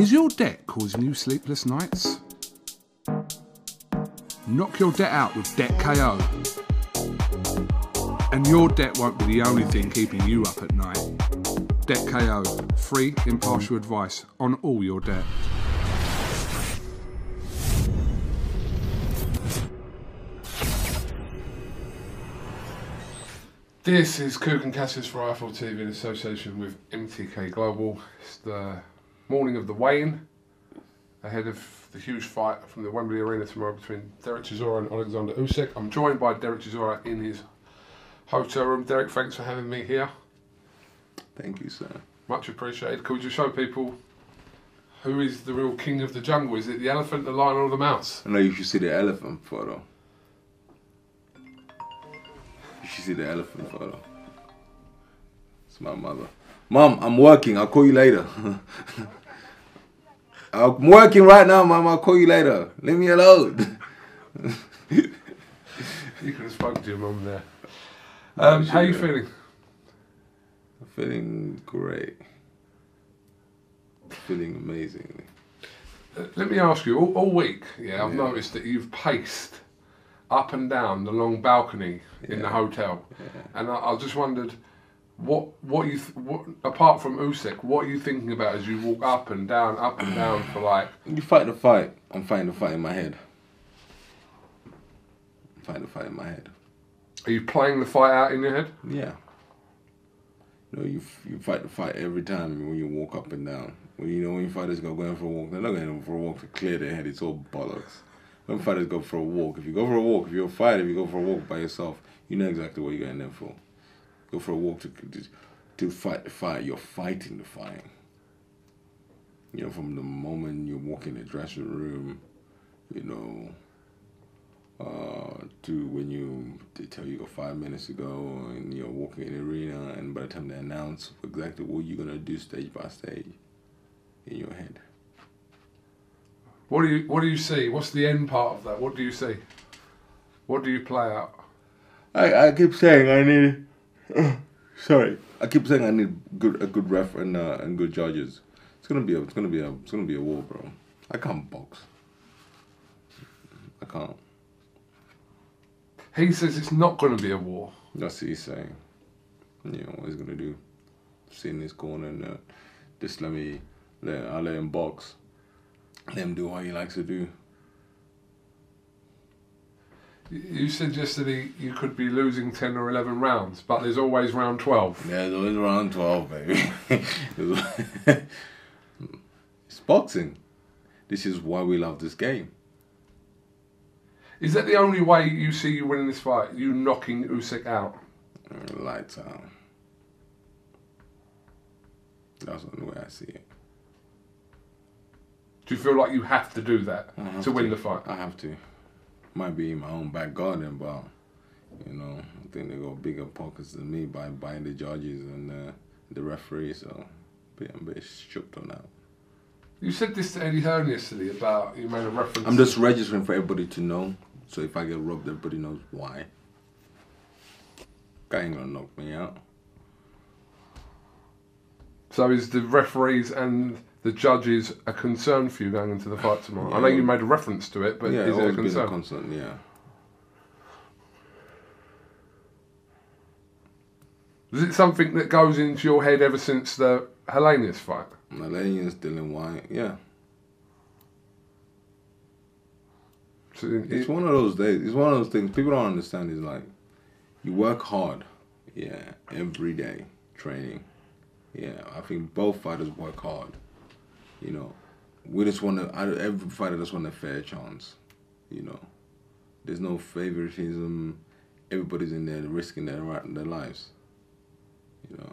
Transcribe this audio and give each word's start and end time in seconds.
Is 0.00 0.10
your 0.10 0.30
debt 0.30 0.66
causing 0.66 1.02
you 1.02 1.12
sleepless 1.12 1.66
nights? 1.66 2.20
Knock 4.46 4.78
your 4.78 4.92
debt 4.92 5.12
out 5.12 5.36
with 5.36 5.54
Debt 5.56 5.78
KO. 5.78 6.18
And 8.32 8.46
your 8.46 8.70
debt 8.70 8.96
won't 8.96 9.18
be 9.18 9.26
the 9.26 9.42
only 9.42 9.64
thing 9.64 9.90
keeping 9.90 10.26
you 10.26 10.42
up 10.44 10.62
at 10.62 10.72
night. 10.72 10.96
Debt 11.84 12.06
KO, 12.08 12.42
free, 12.78 13.14
impartial 13.26 13.76
advice 13.76 14.24
on 14.40 14.54
all 14.62 14.82
your 14.82 15.00
debt. 15.00 15.22
This 23.82 24.18
is 24.18 24.38
Kugan 24.38 24.72
Cassius 24.72 25.06
for 25.06 25.18
IFL 25.18 25.50
TV 25.50 25.80
in 25.80 25.88
association 25.88 26.58
with 26.58 26.90
MTK 26.90 27.50
Global. 27.50 28.00
It's 28.22 28.38
the 28.38 28.80
morning 29.30 29.56
of 29.56 29.68
the 29.68 29.72
weigh-in 29.72 30.26
ahead 31.22 31.46
of 31.46 31.88
the 31.92 32.00
huge 32.00 32.24
fight 32.24 32.58
from 32.66 32.82
the 32.82 32.90
Wembley 32.90 33.20
Arena 33.20 33.46
tomorrow 33.46 33.72
between 33.72 34.12
Dereck 34.24 34.42
Chisora 34.42 34.78
and 34.78 34.90
Alexander 34.90 35.32
Usyk. 35.34 35.70
I'm 35.76 35.88
joined 35.88 36.18
by 36.18 36.34
Dereck 36.34 36.62
Chisora 36.62 37.06
in 37.06 37.22
his 37.22 37.44
hotel 38.26 38.64
room. 38.64 38.82
Derek, 38.82 39.08
thanks 39.08 39.36
for 39.36 39.44
having 39.44 39.68
me 39.70 39.84
here. 39.84 40.10
Thank 41.36 41.60
you, 41.60 41.70
sir. 41.70 41.88
Much 42.26 42.48
appreciated. 42.48 43.04
Could 43.04 43.22
you 43.22 43.30
show 43.30 43.48
people 43.50 43.94
who 45.04 45.20
is 45.20 45.42
the 45.42 45.54
real 45.54 45.76
king 45.76 46.02
of 46.02 46.12
the 46.12 46.20
jungle? 46.20 46.56
Is 46.56 46.66
it 46.66 46.80
the 46.80 46.88
elephant, 46.88 47.24
the 47.24 47.30
lion, 47.30 47.56
or 47.56 47.70
the 47.70 47.76
mouse? 47.76 48.24
I 48.26 48.30
know 48.30 48.40
you 48.40 48.50
should 48.50 48.66
see 48.66 48.78
the 48.78 48.92
elephant 48.92 49.46
photo. 49.46 49.80
You 52.82 52.88
should 52.88 53.04
see 53.04 53.12
the 53.12 53.28
elephant 53.28 53.70
photo. 53.70 53.96
It's 55.68 55.80
my 55.80 55.94
mother. 55.94 56.26
Mom, 56.68 56.98
I'm 57.00 57.16
working. 57.16 57.56
I'll 57.58 57.68
call 57.68 57.86
you 57.86 57.92
later. 57.92 58.26
I'm 60.52 60.86
working 60.88 61.22
right 61.22 61.46
now, 61.46 61.62
Mom. 61.64 61.86
I'll 61.86 61.98
call 61.98 62.18
you 62.18 62.26
later. 62.26 62.70
Leave 62.82 62.96
me 62.98 63.08
alone. 63.08 63.78
You 66.22 66.32
could 66.34 66.42
have 66.42 66.52
spoken 66.52 66.82
to 66.82 66.88
your 66.90 66.98
mum 66.98 67.24
there. 67.24 67.42
Um, 68.36 68.66
how 68.66 68.80
are 68.80 68.84
you 68.84 68.92
feeling? 68.92 69.26
I'm 70.82 70.86
feeling 70.94 71.62
great. 71.64 72.18
Feeling 74.26 74.56
amazing. 74.56 75.22
Uh, 76.18 76.24
Let 76.36 76.50
me 76.50 76.58
ask 76.58 76.84
you, 76.84 76.98
all, 76.98 77.14
all 77.14 77.30
week, 77.32 77.62
yeah, 77.78 78.04
I've 78.04 78.10
Yeah. 78.10 78.16
noticed 78.16 78.52
that 78.52 78.66
you've 78.66 78.90
paced 78.90 79.60
up 80.30 80.52
and 80.52 80.68
down 80.68 81.04
the 81.04 81.10
long 81.10 81.40
balcony 81.40 82.02
in 82.24 82.40
the 82.40 82.44
Yeah. 82.44 82.50
hotel, 82.52 83.02
and 83.54 83.68
I, 83.70 83.76
I 83.76 83.96
just 83.96 84.14
wondered, 84.14 84.52
what, 85.20 85.62
what 85.62 85.86
you, 85.86 85.98
th- 85.98 86.16
what, 86.16 86.46
apart 86.64 87.02
from 87.02 87.18
Usyk, 87.18 87.62
what 87.62 87.84
are 87.84 87.88
you 87.88 88.00
thinking 88.00 88.32
about 88.32 88.56
as 88.56 88.66
you 88.66 88.80
walk 88.80 89.04
up 89.04 89.30
and 89.30 89.46
down, 89.46 89.78
up 89.78 90.00
and 90.00 90.14
down 90.14 90.42
for 90.52 90.60
like? 90.60 90.88
You 91.06 91.22
fight 91.22 91.46
the 91.46 91.52
fight. 91.52 91.92
I'm 92.10 92.24
fighting 92.24 92.46
the 92.46 92.52
fight 92.52 92.72
in 92.72 92.80
my 92.80 92.92
head. 92.92 93.16
I'm 94.66 95.62
fighting 95.62 95.82
the 95.82 95.88
fight 95.88 96.06
in 96.06 96.16
my 96.16 96.26
head. 96.26 96.48
Are 97.26 97.32
you 97.32 97.42
playing 97.42 97.80
the 97.80 97.86
fight 97.86 98.12
out 98.12 98.32
in 98.32 98.40
your 98.40 98.56
head? 98.56 98.72
Yeah. 98.88 99.12
You 100.72 100.78
know, 100.78 100.86
you 100.86 101.02
you 101.28 101.38
fight 101.38 101.62
the 101.62 101.68
fight 101.68 101.96
every 101.96 102.22
time 102.22 102.68
when 102.68 102.78
you 102.78 102.86
walk 102.86 103.14
up 103.14 103.32
and 103.32 103.44
down. 103.44 103.72
When 103.96 104.08
you 104.08 104.22
know 104.22 104.34
when 104.34 104.48
fighters 104.48 104.80
go 104.80 104.94
going 104.94 105.16
for 105.16 105.24
a 105.24 105.28
walk, 105.28 105.50
they're 105.50 105.60
not 105.60 105.72
going 105.72 106.02
for 106.02 106.14
a 106.14 106.18
walk 106.18 106.40
to 106.40 106.46
clear 106.46 106.78
their 106.78 106.94
head. 106.94 107.06
It's 107.06 107.20
all 107.20 107.44
bollocks. 107.52 107.98
When 108.46 108.58
fighters 108.58 108.86
go 108.86 109.00
for 109.00 109.16
a 109.16 109.22
walk, 109.22 109.58
if 109.58 109.66
you 109.66 109.72
go 109.72 109.86
for 109.86 109.94
a 109.94 110.00
walk, 110.00 110.28
if 110.28 110.32
you're 110.32 110.46
a 110.46 110.48
fighter, 110.48 110.82
if 110.82 110.88
you 110.88 110.94
go 110.94 111.06
for 111.06 111.18
a 111.18 111.22
walk 111.22 111.46
by 111.48 111.58
yourself, 111.58 112.00
you 112.28 112.36
know 112.36 112.48
exactly 112.48 112.82
what 112.82 112.94
you're 112.94 113.06
going 113.06 113.18
there 113.18 113.30
for. 113.30 113.52
Go 114.30 114.38
for 114.38 114.52
a 114.52 114.56
walk 114.56 114.80
to 114.80 114.90
to, 115.76 115.90
fight 115.90 116.24
the 116.24 116.30
fire. 116.30 116.60
You're 116.60 116.76
fighting 116.76 117.38
the 117.38 117.44
fire. 117.44 117.82
You 119.52 119.64
know, 119.64 119.70
from 119.70 119.96
the 119.96 120.02
moment 120.02 120.66
you 120.66 120.76
walk 120.76 121.06
in 121.06 121.14
the 121.14 121.24
dressing 121.24 121.68
room, 121.68 122.20
you 122.94 123.02
know, 123.02 123.48
uh, 124.84 125.44
to 125.62 125.86
when 125.88 126.10
you 126.10 126.58
they 126.74 126.84
tell 126.84 127.06
you 127.06 127.18
go 127.18 127.26
five 127.26 127.56
minutes 127.56 127.88
ago 127.88 128.04
and 128.50 128.72
you're 128.72 128.88
walking 128.88 129.24
in 129.26 129.34
the 129.34 129.40
arena 129.40 129.92
and 129.92 130.14
by 130.14 130.22
the 130.22 130.28
time 130.28 130.48
they 130.48 130.54
announce 130.54 131.10
exactly 131.22 131.64
what 131.64 131.84
you're 131.84 131.98
gonna 131.98 132.18
do 132.18 132.38
stage 132.38 132.72
by 132.72 132.88
stage 132.88 133.26
in 134.26 134.36
your 134.36 134.52
head. 134.54 134.80
What 136.68 136.82
do 136.82 136.88
you, 136.88 137.08
what 137.08 137.20
do 137.20 137.26
you 137.26 137.36
see? 137.36 137.68
What's 137.68 137.90
the 137.90 138.06
end 138.06 138.28
part 138.28 138.58
of 138.58 138.64
that? 138.64 138.80
What 138.80 138.94
do 138.94 139.02
you 139.02 139.10
see? 139.10 139.36
What 140.46 140.62
do 140.62 140.70
you 140.70 140.80
play 140.80 141.06
out? 141.06 141.34
I, 142.14 142.48
I 142.48 142.52
keep 142.52 142.74
saying 142.74 143.08
I 143.08 143.22
need 143.22 143.66
sorry. 144.82 145.18
I 145.40 145.46
keep 145.46 145.66
saying 145.66 145.84
I 145.84 145.90
need 145.90 146.14
good 146.38 146.62
a 146.62 146.66
good 146.66 146.90
ref 146.90 147.14
and 147.14 147.36
uh, 147.36 147.58
and 147.60 147.78
good 147.78 147.92
judges. 147.92 148.40
It's 148.78 148.88
gonna 148.88 149.00
be 149.00 149.14
a 149.14 149.22
it's 149.22 149.34
gonna 149.34 149.48
be 149.48 149.60
a 149.60 149.70
it's 149.70 149.90
gonna 149.90 150.04
be 150.04 150.16
a 150.16 150.20
war, 150.20 150.42
bro. 150.42 150.70
I 151.10 151.18
can't 151.18 151.50
box. 151.50 151.78
I 153.82 153.86
can't. 153.86 154.16
He 156.16 156.32
says 156.32 156.58
it's 156.58 156.72
not 156.72 156.98
going 156.98 157.16
to 157.16 157.22
be 157.22 157.30
a 157.30 157.38
war. 157.38 157.72
That's 157.94 158.20
what 158.20 158.28
he's 158.28 158.42
saying. 158.42 158.74
You 159.64 159.70
know 159.72 159.94
what 159.96 160.06
he's 160.06 160.16
gonna 160.16 160.34
do? 160.34 160.56
Sit 161.30 161.52
in 161.52 161.60
his 161.60 161.72
corner 161.72 162.08
and 162.08 162.24
uh, 162.24 162.36
just 163.00 163.20
let 163.20 163.30
me 163.32 163.60
let 164.02 164.26
I 164.26 164.40
let 164.40 164.54
him 164.54 164.68
box. 164.68 165.14
Let 166.08 166.18
him 166.18 166.34
do 166.34 166.48
what 166.48 166.64
he 166.64 166.72
likes 166.72 166.94
to 166.94 167.02
do. 167.02 167.28
You 170.30 170.68
suggested 170.68 171.26
he, 171.26 171.50
you 171.58 171.72
could 171.72 171.96
be 171.96 172.08
losing 172.08 172.52
10 172.52 172.76
or 172.76 172.88
11 172.88 173.18
rounds, 173.18 173.62
but 173.66 173.82
there's 173.82 173.98
always 173.98 174.32
round 174.32 174.60
12. 174.60 175.10
Yeah, 175.10 175.24
it's 175.24 175.34
always 175.34 175.56
around 175.56 175.92
twelve, 175.92 176.30
baby. 176.30 176.62
it's 179.66 179.80
boxing. 179.86 180.36
This 181.08 181.26
is 181.26 181.40
why 181.40 181.62
we 181.62 181.78
love 181.78 181.98
this 181.98 182.14
game. 182.14 182.52
Is 184.38 184.54
that 184.54 184.66
the 184.66 184.76
only 184.76 185.00
way 185.00 185.28
you 185.28 185.50
see 185.50 185.70
you 185.70 185.86
winning 185.86 186.06
this 186.06 186.20
fight? 186.20 186.54
You 186.54 186.72
knocking 186.72 187.24
Usyk 187.24 187.66
out? 187.66 187.98
Lights 188.74 189.18
out. 189.18 189.42
That's 192.38 192.62
the 192.62 192.70
only 192.80 192.92
way 192.92 193.02
I 193.04 193.08
see 193.08 193.26
it. 193.26 193.44
Do 195.66 195.74
you 195.74 195.80
feel 195.80 195.96
like 195.96 196.12
you 196.12 196.22
have 196.22 196.54
to 196.54 196.62
do 196.62 196.78
that 196.78 197.12
to 197.42 197.50
win 197.50 197.68
the 197.68 197.76
fight? 197.76 198.02
I 198.06 198.16
have 198.16 198.36
to. 198.38 198.56
Might 199.34 199.56
be 199.56 199.72
in 199.72 199.80
my 199.80 199.88
own 199.88 200.08
back 200.08 200.34
garden, 200.34 200.76
but 200.76 201.04
you 201.86 201.94
know, 201.94 202.18
I 202.18 202.48
think 202.52 202.70
they 202.70 202.76
got 202.76 203.00
bigger 203.00 203.24
pockets 203.24 203.72
than 203.72 203.90
me 203.90 204.06
by 204.06 204.28
buying 204.28 204.64
the 204.64 204.70
judges 204.70 205.22
and 205.26 205.50
uh, 205.50 205.72
the 206.10 206.22
referee. 206.22 206.74
So, 206.74 207.04
I'm 207.60 207.88
a 207.88 207.92
bit 207.92 208.02
shook 208.02 208.56
on 208.56 208.68
that. 208.68 208.84
You 209.80 209.92
said 209.92 210.14
this 210.14 210.34
to 210.34 210.44
Eddie 210.44 210.60
Hearn 210.60 210.88
yesterday 210.88 211.30
about 211.30 211.76
you 211.76 211.88
made 211.88 212.04
a 212.04 212.10
reference. 212.10 212.46
I'm 212.46 212.56
just 212.56 212.76
registering 212.76 213.24
for 213.24 213.34
everybody 213.34 213.66
to 213.66 213.80
know. 213.80 214.14
So 214.48 214.62
if 214.62 214.76
I 214.76 214.84
get 214.84 214.98
robbed, 214.98 215.28
everybody 215.28 215.56
knows 215.56 215.80
why. 215.90 216.24
Guy 218.28 218.42
ain't 218.42 218.54
gonna 218.54 218.66
knock 218.66 218.96
me 218.98 219.12
out. 219.12 219.38
So 222.10 222.30
is 222.30 222.50
the 222.50 222.60
referees 222.60 223.30
and 223.30 223.78
the 224.02 224.12
judges 224.12 224.72
a 224.86 224.92
concern 224.92 225.48
for 225.48 225.62
you 225.64 225.70
going 225.70 225.90
into 225.90 226.08
the 226.08 226.16
fight 226.16 226.42
tomorrow? 226.42 226.72
I 226.72 226.80
know 226.80 226.86
you 226.86 227.02
made 227.02 227.20
a 227.20 227.24
reference 227.24 227.68
to 227.70 227.82
it, 227.82 227.98
but 228.00 228.12
yeah, 228.12 228.20
is 228.22 228.36
it 228.36 228.40
a 228.40 228.42
always 228.42 228.56
been 228.56 228.64
concern? 228.64 228.84
a 228.86 228.88
concern. 228.88 229.32
Yeah. 229.32 229.54
is 234.52 234.62
it 234.62 234.72
something 234.74 235.14
that 235.14 235.28
goes 235.28 235.58
into 235.58 235.86
your 235.86 236.02
head 236.02 236.20
ever 236.22 236.38
since 236.38 236.76
the 236.76 237.06
Helenius 237.28 237.76
fight? 237.76 238.06
Malenians, 238.32 238.94
Dillian 238.94 239.30
Whyte. 239.30 239.66
Yeah. 239.70 239.96
So 243.54 243.66
it- 243.68 243.92
It's 243.92 244.08
one 244.08 244.24
of 244.24 244.30
those 244.30 244.56
days. 244.56 244.82
It's 244.82 244.94
one 244.94 245.12
of 245.12 245.18
those 245.18 245.28
things 245.28 245.54
people 245.54 245.70
don't 245.72 245.86
understand. 245.86 246.30
Is 246.32 246.40
like, 246.40 246.62
you 247.44 247.52
work 247.52 247.80
hard, 247.82 248.24
yeah, 248.74 249.12
every 249.30 249.72
day 249.72 250.06
training. 250.36 250.82
Yeah, 251.54 251.82
I 251.94 252.00
think 252.00 252.32
both 252.34 252.60
fighters 252.60 252.88
work 252.96 253.20
hard. 253.20 253.50
You 254.40 254.52
know, 254.52 254.72
we 255.28 255.44
just 255.44 255.62
want 255.62 255.78
to. 255.78 255.96
Every 255.98 256.48
fighter 256.50 256.76
just 256.78 256.92
want 256.92 257.06
a 257.06 257.10
fair 257.10 257.40
chance. 257.42 257.94
You 258.50 258.62
know, 258.62 258.80
there's 259.64 259.80
no 259.80 259.98
favoritism. 259.98 261.18
Everybody's 261.70 262.12
in 262.12 262.26
there 262.26 262.40
risking 262.42 262.86
their 262.86 263.00
their 263.26 263.44
lives. 263.44 263.88
You 265.10 265.18
know, 265.18 265.32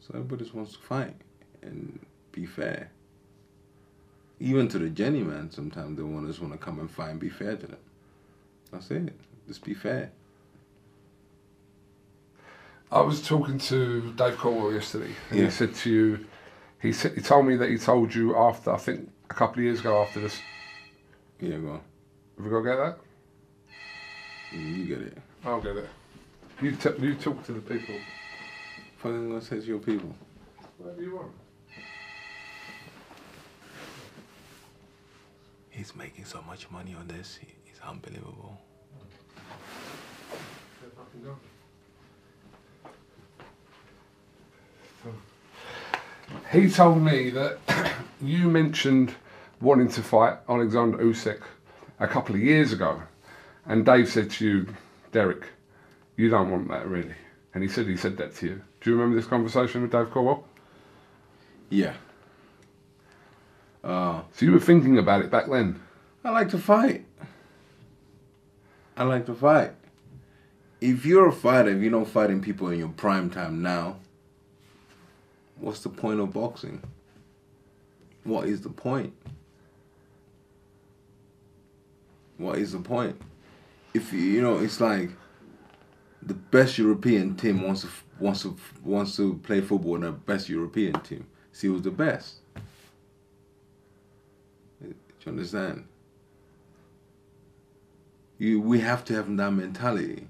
so 0.00 0.10
everybody 0.14 0.44
just 0.44 0.54
wants 0.54 0.72
to 0.72 0.78
fight 0.78 1.14
and 1.62 1.98
be 2.32 2.46
fair. 2.46 2.90
Even 4.38 4.68
to 4.68 4.78
the 4.78 4.90
Jenny 4.90 5.22
man, 5.22 5.50
sometimes 5.50 5.96
they 5.96 6.02
want 6.02 6.26
just 6.26 6.40
want 6.40 6.52
to 6.52 6.58
come 6.58 6.78
and 6.78 6.90
fight 6.90 7.10
and 7.10 7.20
be 7.20 7.28
fair 7.30 7.56
to 7.56 7.66
them. 7.66 7.78
That's 8.70 8.90
it. 8.90 9.14
Just 9.48 9.64
be 9.64 9.74
fair. 9.74 10.10
I 12.90 13.00
was 13.00 13.26
talking 13.26 13.58
to 13.58 14.12
Dave 14.12 14.36
Coldwell 14.38 14.72
yesterday, 14.72 15.12
and 15.30 15.38
Yeah. 15.38 15.44
he 15.46 15.50
said 15.50 15.74
to 15.76 15.90
you, 15.90 16.26
he 16.80 16.92
said 16.92 17.14
he 17.14 17.20
told 17.20 17.46
me 17.46 17.56
that 17.56 17.70
he 17.70 17.78
told 17.78 18.14
you 18.14 18.36
after 18.36 18.72
I 18.72 18.78
think 18.78 19.10
a 19.30 19.34
couple 19.34 19.58
of 19.58 19.64
years 19.64 19.80
ago 19.80 20.02
after 20.02 20.20
this. 20.20 20.40
Yeah, 21.40 21.58
go 21.58 21.68
on. 21.70 21.80
Have 22.36 22.44
we 22.44 22.50
got 22.50 22.58
to 22.58 22.64
get 22.64 22.76
that? 22.76 22.98
You 24.58 24.84
get 24.84 25.00
it. 25.00 25.18
I'll 25.44 25.60
get 25.60 25.76
it. 25.76 25.88
You 26.62 26.72
t- 26.72 26.90
you 27.00 27.14
talk 27.14 27.44
to 27.46 27.52
the 27.52 27.60
people. 27.60 27.96
Fucking 28.98 29.28
gonna 29.28 29.42
say 29.42 29.60
to 29.60 29.66
your 29.66 29.78
people. 29.78 30.14
Whatever 30.78 31.02
you 31.02 31.16
want. 31.16 31.32
he's 35.76 35.94
making 35.94 36.24
so 36.24 36.42
much 36.42 36.70
money 36.70 36.94
on 36.98 37.06
this. 37.06 37.38
He's 37.64 37.80
unbelievable. 37.86 38.58
He 46.52 46.70
told 46.70 47.02
me 47.02 47.30
that 47.30 47.58
you 48.20 48.48
mentioned 48.48 49.14
wanting 49.60 49.88
to 49.88 50.02
fight 50.02 50.38
Alexander 50.48 50.98
Usyk 50.98 51.42
a 51.98 52.06
couple 52.06 52.34
of 52.34 52.40
years 52.40 52.72
ago, 52.72 53.02
and 53.64 53.84
Dave 53.84 54.08
said 54.08 54.30
to 54.32 54.44
you, 54.46 54.66
Derek, 55.12 55.44
you 56.16 56.28
don't 56.28 56.50
want 56.50 56.68
that 56.68 56.86
really. 56.86 57.14
And 57.54 57.62
he 57.62 57.68
said 57.68 57.86
he 57.86 57.96
said 57.96 58.16
that 58.18 58.34
to 58.36 58.46
you. 58.46 58.60
Do 58.80 58.90
you 58.90 58.96
remember 58.96 59.16
this 59.16 59.28
conversation 59.28 59.82
with 59.82 59.92
Dave 59.92 60.10
Coldwell? 60.10 60.44
Yeah. 61.70 61.94
Uh, 63.82 64.20
So 64.32 64.46
you 64.46 64.52
were 64.52 64.60
thinking 64.60 64.98
about 64.98 65.22
it 65.22 65.30
back 65.30 65.48
then. 65.48 65.80
I 66.24 66.30
like 66.30 66.50
to 66.50 66.58
fight. 66.58 67.04
I 68.96 69.04
like 69.04 69.26
to 69.26 69.34
fight. 69.34 69.72
If 70.80 71.06
you're 71.06 71.28
a 71.28 71.32
fighter, 71.32 71.70
if 71.70 71.80
you're 71.82 71.90
not 71.90 72.08
fighting 72.08 72.40
people 72.40 72.68
in 72.68 72.78
your 72.78 72.88
prime 72.88 73.30
time 73.30 73.62
now, 73.62 73.96
what's 75.60 75.80
the 75.80 75.88
point 75.88 76.20
of 76.20 76.32
boxing? 76.32 76.82
What 78.24 78.48
is 78.48 78.60
the 78.60 78.70
point? 78.70 79.14
What 82.38 82.58
is 82.58 82.72
the 82.72 82.80
point? 82.80 83.20
If 83.94 84.12
you, 84.12 84.18
you 84.18 84.42
know, 84.42 84.58
it's 84.58 84.80
like 84.80 85.10
the 86.22 86.34
best 86.34 86.76
European 86.76 87.36
team 87.36 87.62
wants 87.62 87.82
to 87.82 87.88
wants 88.18 88.42
to 88.42 88.56
wants 88.82 89.16
to 89.16 89.34
play 89.38 89.60
football 89.60 89.94
in 89.96 90.02
the 90.02 90.12
best 90.12 90.48
European 90.48 91.00
team. 91.00 91.26
See 91.52 91.68
who's 91.68 91.82
the 91.82 91.90
best. 91.90 92.36
Do 94.80 94.94
you 95.24 95.32
understand? 95.32 95.86
You 98.38 98.60
we 98.60 98.80
have 98.80 99.04
to 99.06 99.14
have 99.14 99.34
that 99.36 99.50
mentality. 99.52 100.28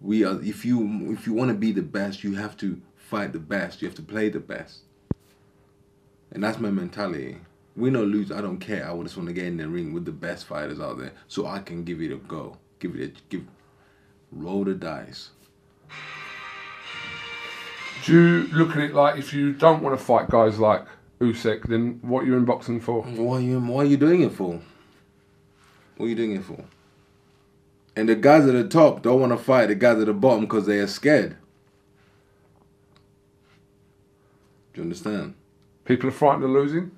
We 0.00 0.24
are 0.24 0.42
if 0.42 0.64
you 0.64 1.12
if 1.12 1.26
you 1.26 1.34
want 1.34 1.50
to 1.50 1.54
be 1.54 1.70
the 1.70 1.82
best, 1.82 2.24
you 2.24 2.34
have 2.34 2.56
to 2.58 2.80
fight 3.08 3.32
the 3.32 3.38
best. 3.38 3.80
You 3.80 3.88
have 3.88 3.96
to 3.96 4.02
play 4.02 4.28
the 4.28 4.38
best. 4.38 4.80
And 6.30 6.44
that's 6.44 6.58
my 6.58 6.70
mentality. 6.70 7.38
Win 7.74 7.96
or 7.96 8.02
lose, 8.02 8.30
I 8.30 8.40
don't 8.40 8.58
care. 8.58 8.90
I 8.90 9.02
just 9.02 9.16
want 9.16 9.28
to 9.28 9.32
get 9.32 9.46
in 9.46 9.56
the 9.56 9.68
ring 9.68 9.92
with 9.92 10.04
the 10.04 10.12
best 10.12 10.46
fighters 10.46 10.80
out 10.80 10.98
there, 10.98 11.12
so 11.26 11.46
I 11.46 11.60
can 11.60 11.84
give 11.84 12.02
it 12.02 12.12
a 12.12 12.16
go. 12.16 12.58
Give 12.80 12.94
it 12.96 13.02
a 13.02 13.20
give, 13.28 13.44
roll 14.32 14.64
the 14.64 14.74
dice. 14.74 15.30
Do 18.04 18.12
you 18.12 18.48
look 18.48 18.70
at 18.70 18.78
it 18.78 18.94
like 18.94 19.18
if 19.18 19.32
you 19.32 19.52
don't 19.52 19.82
want 19.82 19.98
to 19.98 20.04
fight 20.04 20.28
guys 20.28 20.58
like 20.58 20.84
Usyk, 21.20 21.68
then 21.68 22.00
what 22.02 22.24
are 22.24 22.26
you 22.26 22.36
in 22.36 22.44
boxing 22.44 22.80
for? 22.80 23.02
What 23.02 23.38
are 23.38 23.40
you 23.40 23.60
What 23.60 23.86
are 23.86 23.88
you 23.88 23.96
doing 23.96 24.22
it 24.22 24.32
for? 24.32 24.60
What 25.96 26.06
are 26.06 26.08
you 26.08 26.14
doing 26.14 26.32
it 26.32 26.44
for? 26.44 26.64
And 27.96 28.08
the 28.08 28.14
guys 28.16 28.46
at 28.46 28.52
the 28.52 28.68
top 28.68 29.02
don't 29.02 29.20
want 29.20 29.32
to 29.32 29.38
fight 29.38 29.66
the 29.66 29.74
guys 29.74 29.98
at 29.98 30.06
the 30.06 30.12
bottom 30.12 30.42
because 30.42 30.66
they 30.66 30.78
are 30.78 30.86
scared. 30.86 31.36
Do 34.78 34.82
you 34.82 34.90
understand? 34.90 35.34
People 35.86 36.08
are 36.08 36.12
frightened 36.12 36.44
of 36.44 36.50
losing, 36.50 36.92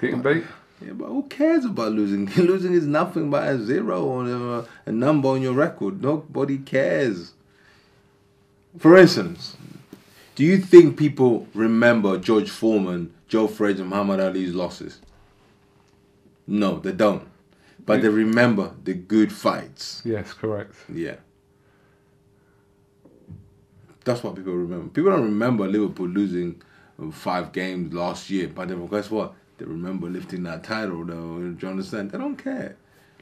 getting 0.00 0.22
beat. 0.22 0.44
Yeah, 0.80 0.92
but 0.92 1.06
who 1.06 1.24
cares 1.24 1.64
about 1.64 1.90
losing? 1.90 2.26
losing 2.36 2.72
is 2.72 2.86
nothing 2.86 3.30
but 3.30 3.48
a 3.48 3.58
zero 3.60 4.04
or 4.04 4.24
a, 4.24 4.58
uh, 4.58 4.64
a 4.86 4.92
number 4.92 5.30
on 5.30 5.42
your 5.42 5.54
record. 5.54 6.00
Nobody 6.00 6.58
cares. 6.58 7.32
For 8.78 8.96
instance, 8.96 9.56
do 10.36 10.44
you 10.44 10.58
think 10.58 10.96
people 10.96 11.48
remember 11.52 12.16
George 12.16 12.48
Foreman, 12.48 13.12
Joe 13.26 13.48
Frazier, 13.48 13.84
Muhammad 13.84 14.20
Ali's 14.20 14.54
losses? 14.54 15.00
No, 16.46 16.78
they 16.78 16.92
don't. 16.92 17.26
But 17.84 18.02
they 18.02 18.08
remember 18.08 18.70
the 18.84 18.94
good 18.94 19.32
fights. 19.32 20.00
Yes, 20.04 20.32
correct. 20.32 20.76
Yeah. 20.88 21.16
That's 24.08 24.22
what 24.22 24.36
people 24.36 24.54
remember. 24.54 24.88
People 24.88 25.10
don't 25.10 25.24
remember 25.24 25.68
Liverpool 25.68 26.08
losing 26.08 26.62
five 27.12 27.52
games 27.52 27.92
last 27.92 28.30
year, 28.30 28.48
but 28.48 28.68
then 28.68 28.86
guess 28.86 29.10
what? 29.10 29.34
They 29.58 29.66
remember 29.66 30.08
lifting 30.08 30.44
that 30.44 30.64
title, 30.64 31.04
though. 31.04 31.40
Do 31.40 31.58
you 31.60 31.68
understand? 31.68 32.12
They 32.12 32.16
don't 32.16 32.38
care. 32.38 32.76